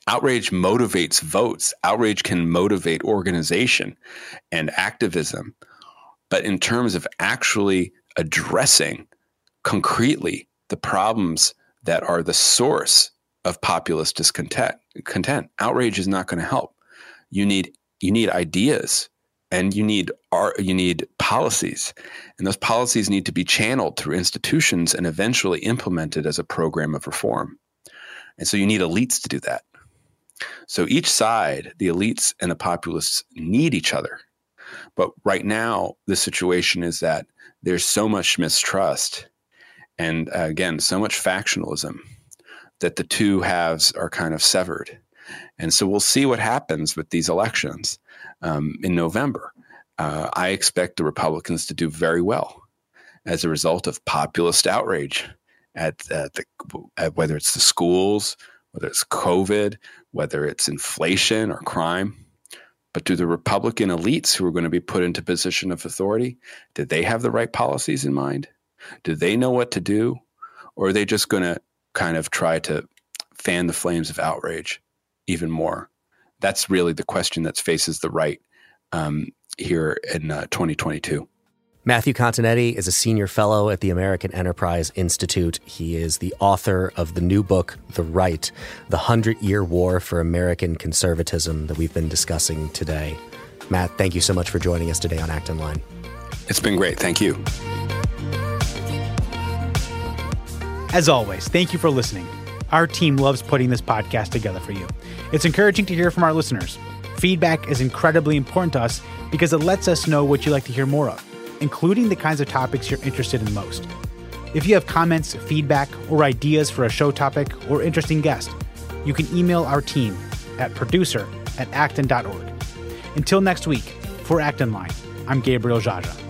[0.07, 1.73] outrage motivates votes.
[1.83, 3.97] Outrage can motivate organization
[4.51, 5.55] and activism.
[6.29, 9.07] But in terms of actually addressing
[9.63, 11.53] concretely the problems
[11.83, 13.11] that are the source
[13.43, 16.75] of populist discontent, content, outrage is not going to help.
[17.29, 19.09] You need you need ideas
[19.51, 20.11] and you need
[20.57, 21.93] you need policies
[22.37, 26.93] and those policies need to be channeled through institutions and eventually implemented as a program
[26.93, 27.57] of reform
[28.37, 29.63] and so you need elites to do that
[30.67, 34.19] so each side, the elites and the populists, need each other.
[34.95, 37.27] But right now, the situation is that
[37.63, 39.27] there's so much mistrust
[39.97, 41.99] and uh, again, so much factionalism
[42.81, 44.99] that the two halves are kind of severed.
[45.57, 47.97] And so we'll see what happens with these elections
[48.41, 49.53] um, in November.
[49.97, 52.61] Uh, I expect the Republicans to do very well
[53.25, 55.29] as a result of populist outrage
[55.75, 56.45] at, at the
[56.97, 58.37] at whether it's the schools,
[58.71, 59.77] whether it's COVID,
[60.11, 62.25] whether it's inflation or crime.
[62.93, 66.37] But do the Republican elites who are going to be put into position of authority,
[66.75, 68.47] did they have the right policies in mind?
[69.03, 70.17] Do they know what to do?
[70.75, 71.59] Or are they just going to
[71.93, 72.87] kind of try to
[73.33, 74.81] fan the flames of outrage
[75.27, 75.89] even more?
[76.39, 78.41] That's really the question that faces the right
[78.91, 81.27] um, here in uh, 2022.
[81.87, 85.59] Matthew Continetti is a senior fellow at the American Enterprise Institute.
[85.65, 88.51] He is the author of the new book, The Right
[88.89, 93.15] The Hundred Year War for American Conservatism, that we've been discussing today.
[93.69, 95.79] Matt, thank you so much for joining us today on Acton Line.
[96.47, 96.97] It's been great.
[96.99, 97.35] Thank you.
[100.91, 102.27] As always, thank you for listening.
[102.71, 104.87] Our team loves putting this podcast together for you.
[105.31, 106.79] It's encouraging to hear from our listeners.
[107.17, 110.73] Feedback is incredibly important to us because it lets us know what you'd like to
[110.73, 111.34] hear more of
[111.65, 113.87] including the kinds of topics you're interested in most.
[114.53, 118.51] If you have comments, feedback, or ideas for a show topic or interesting guest,
[119.03, 120.15] you can email our team
[120.59, 122.45] at producer at acton.org.
[123.15, 123.95] Until next week,
[124.25, 124.91] for Acton Line,
[125.27, 126.24] I'm Gabriel Jaja.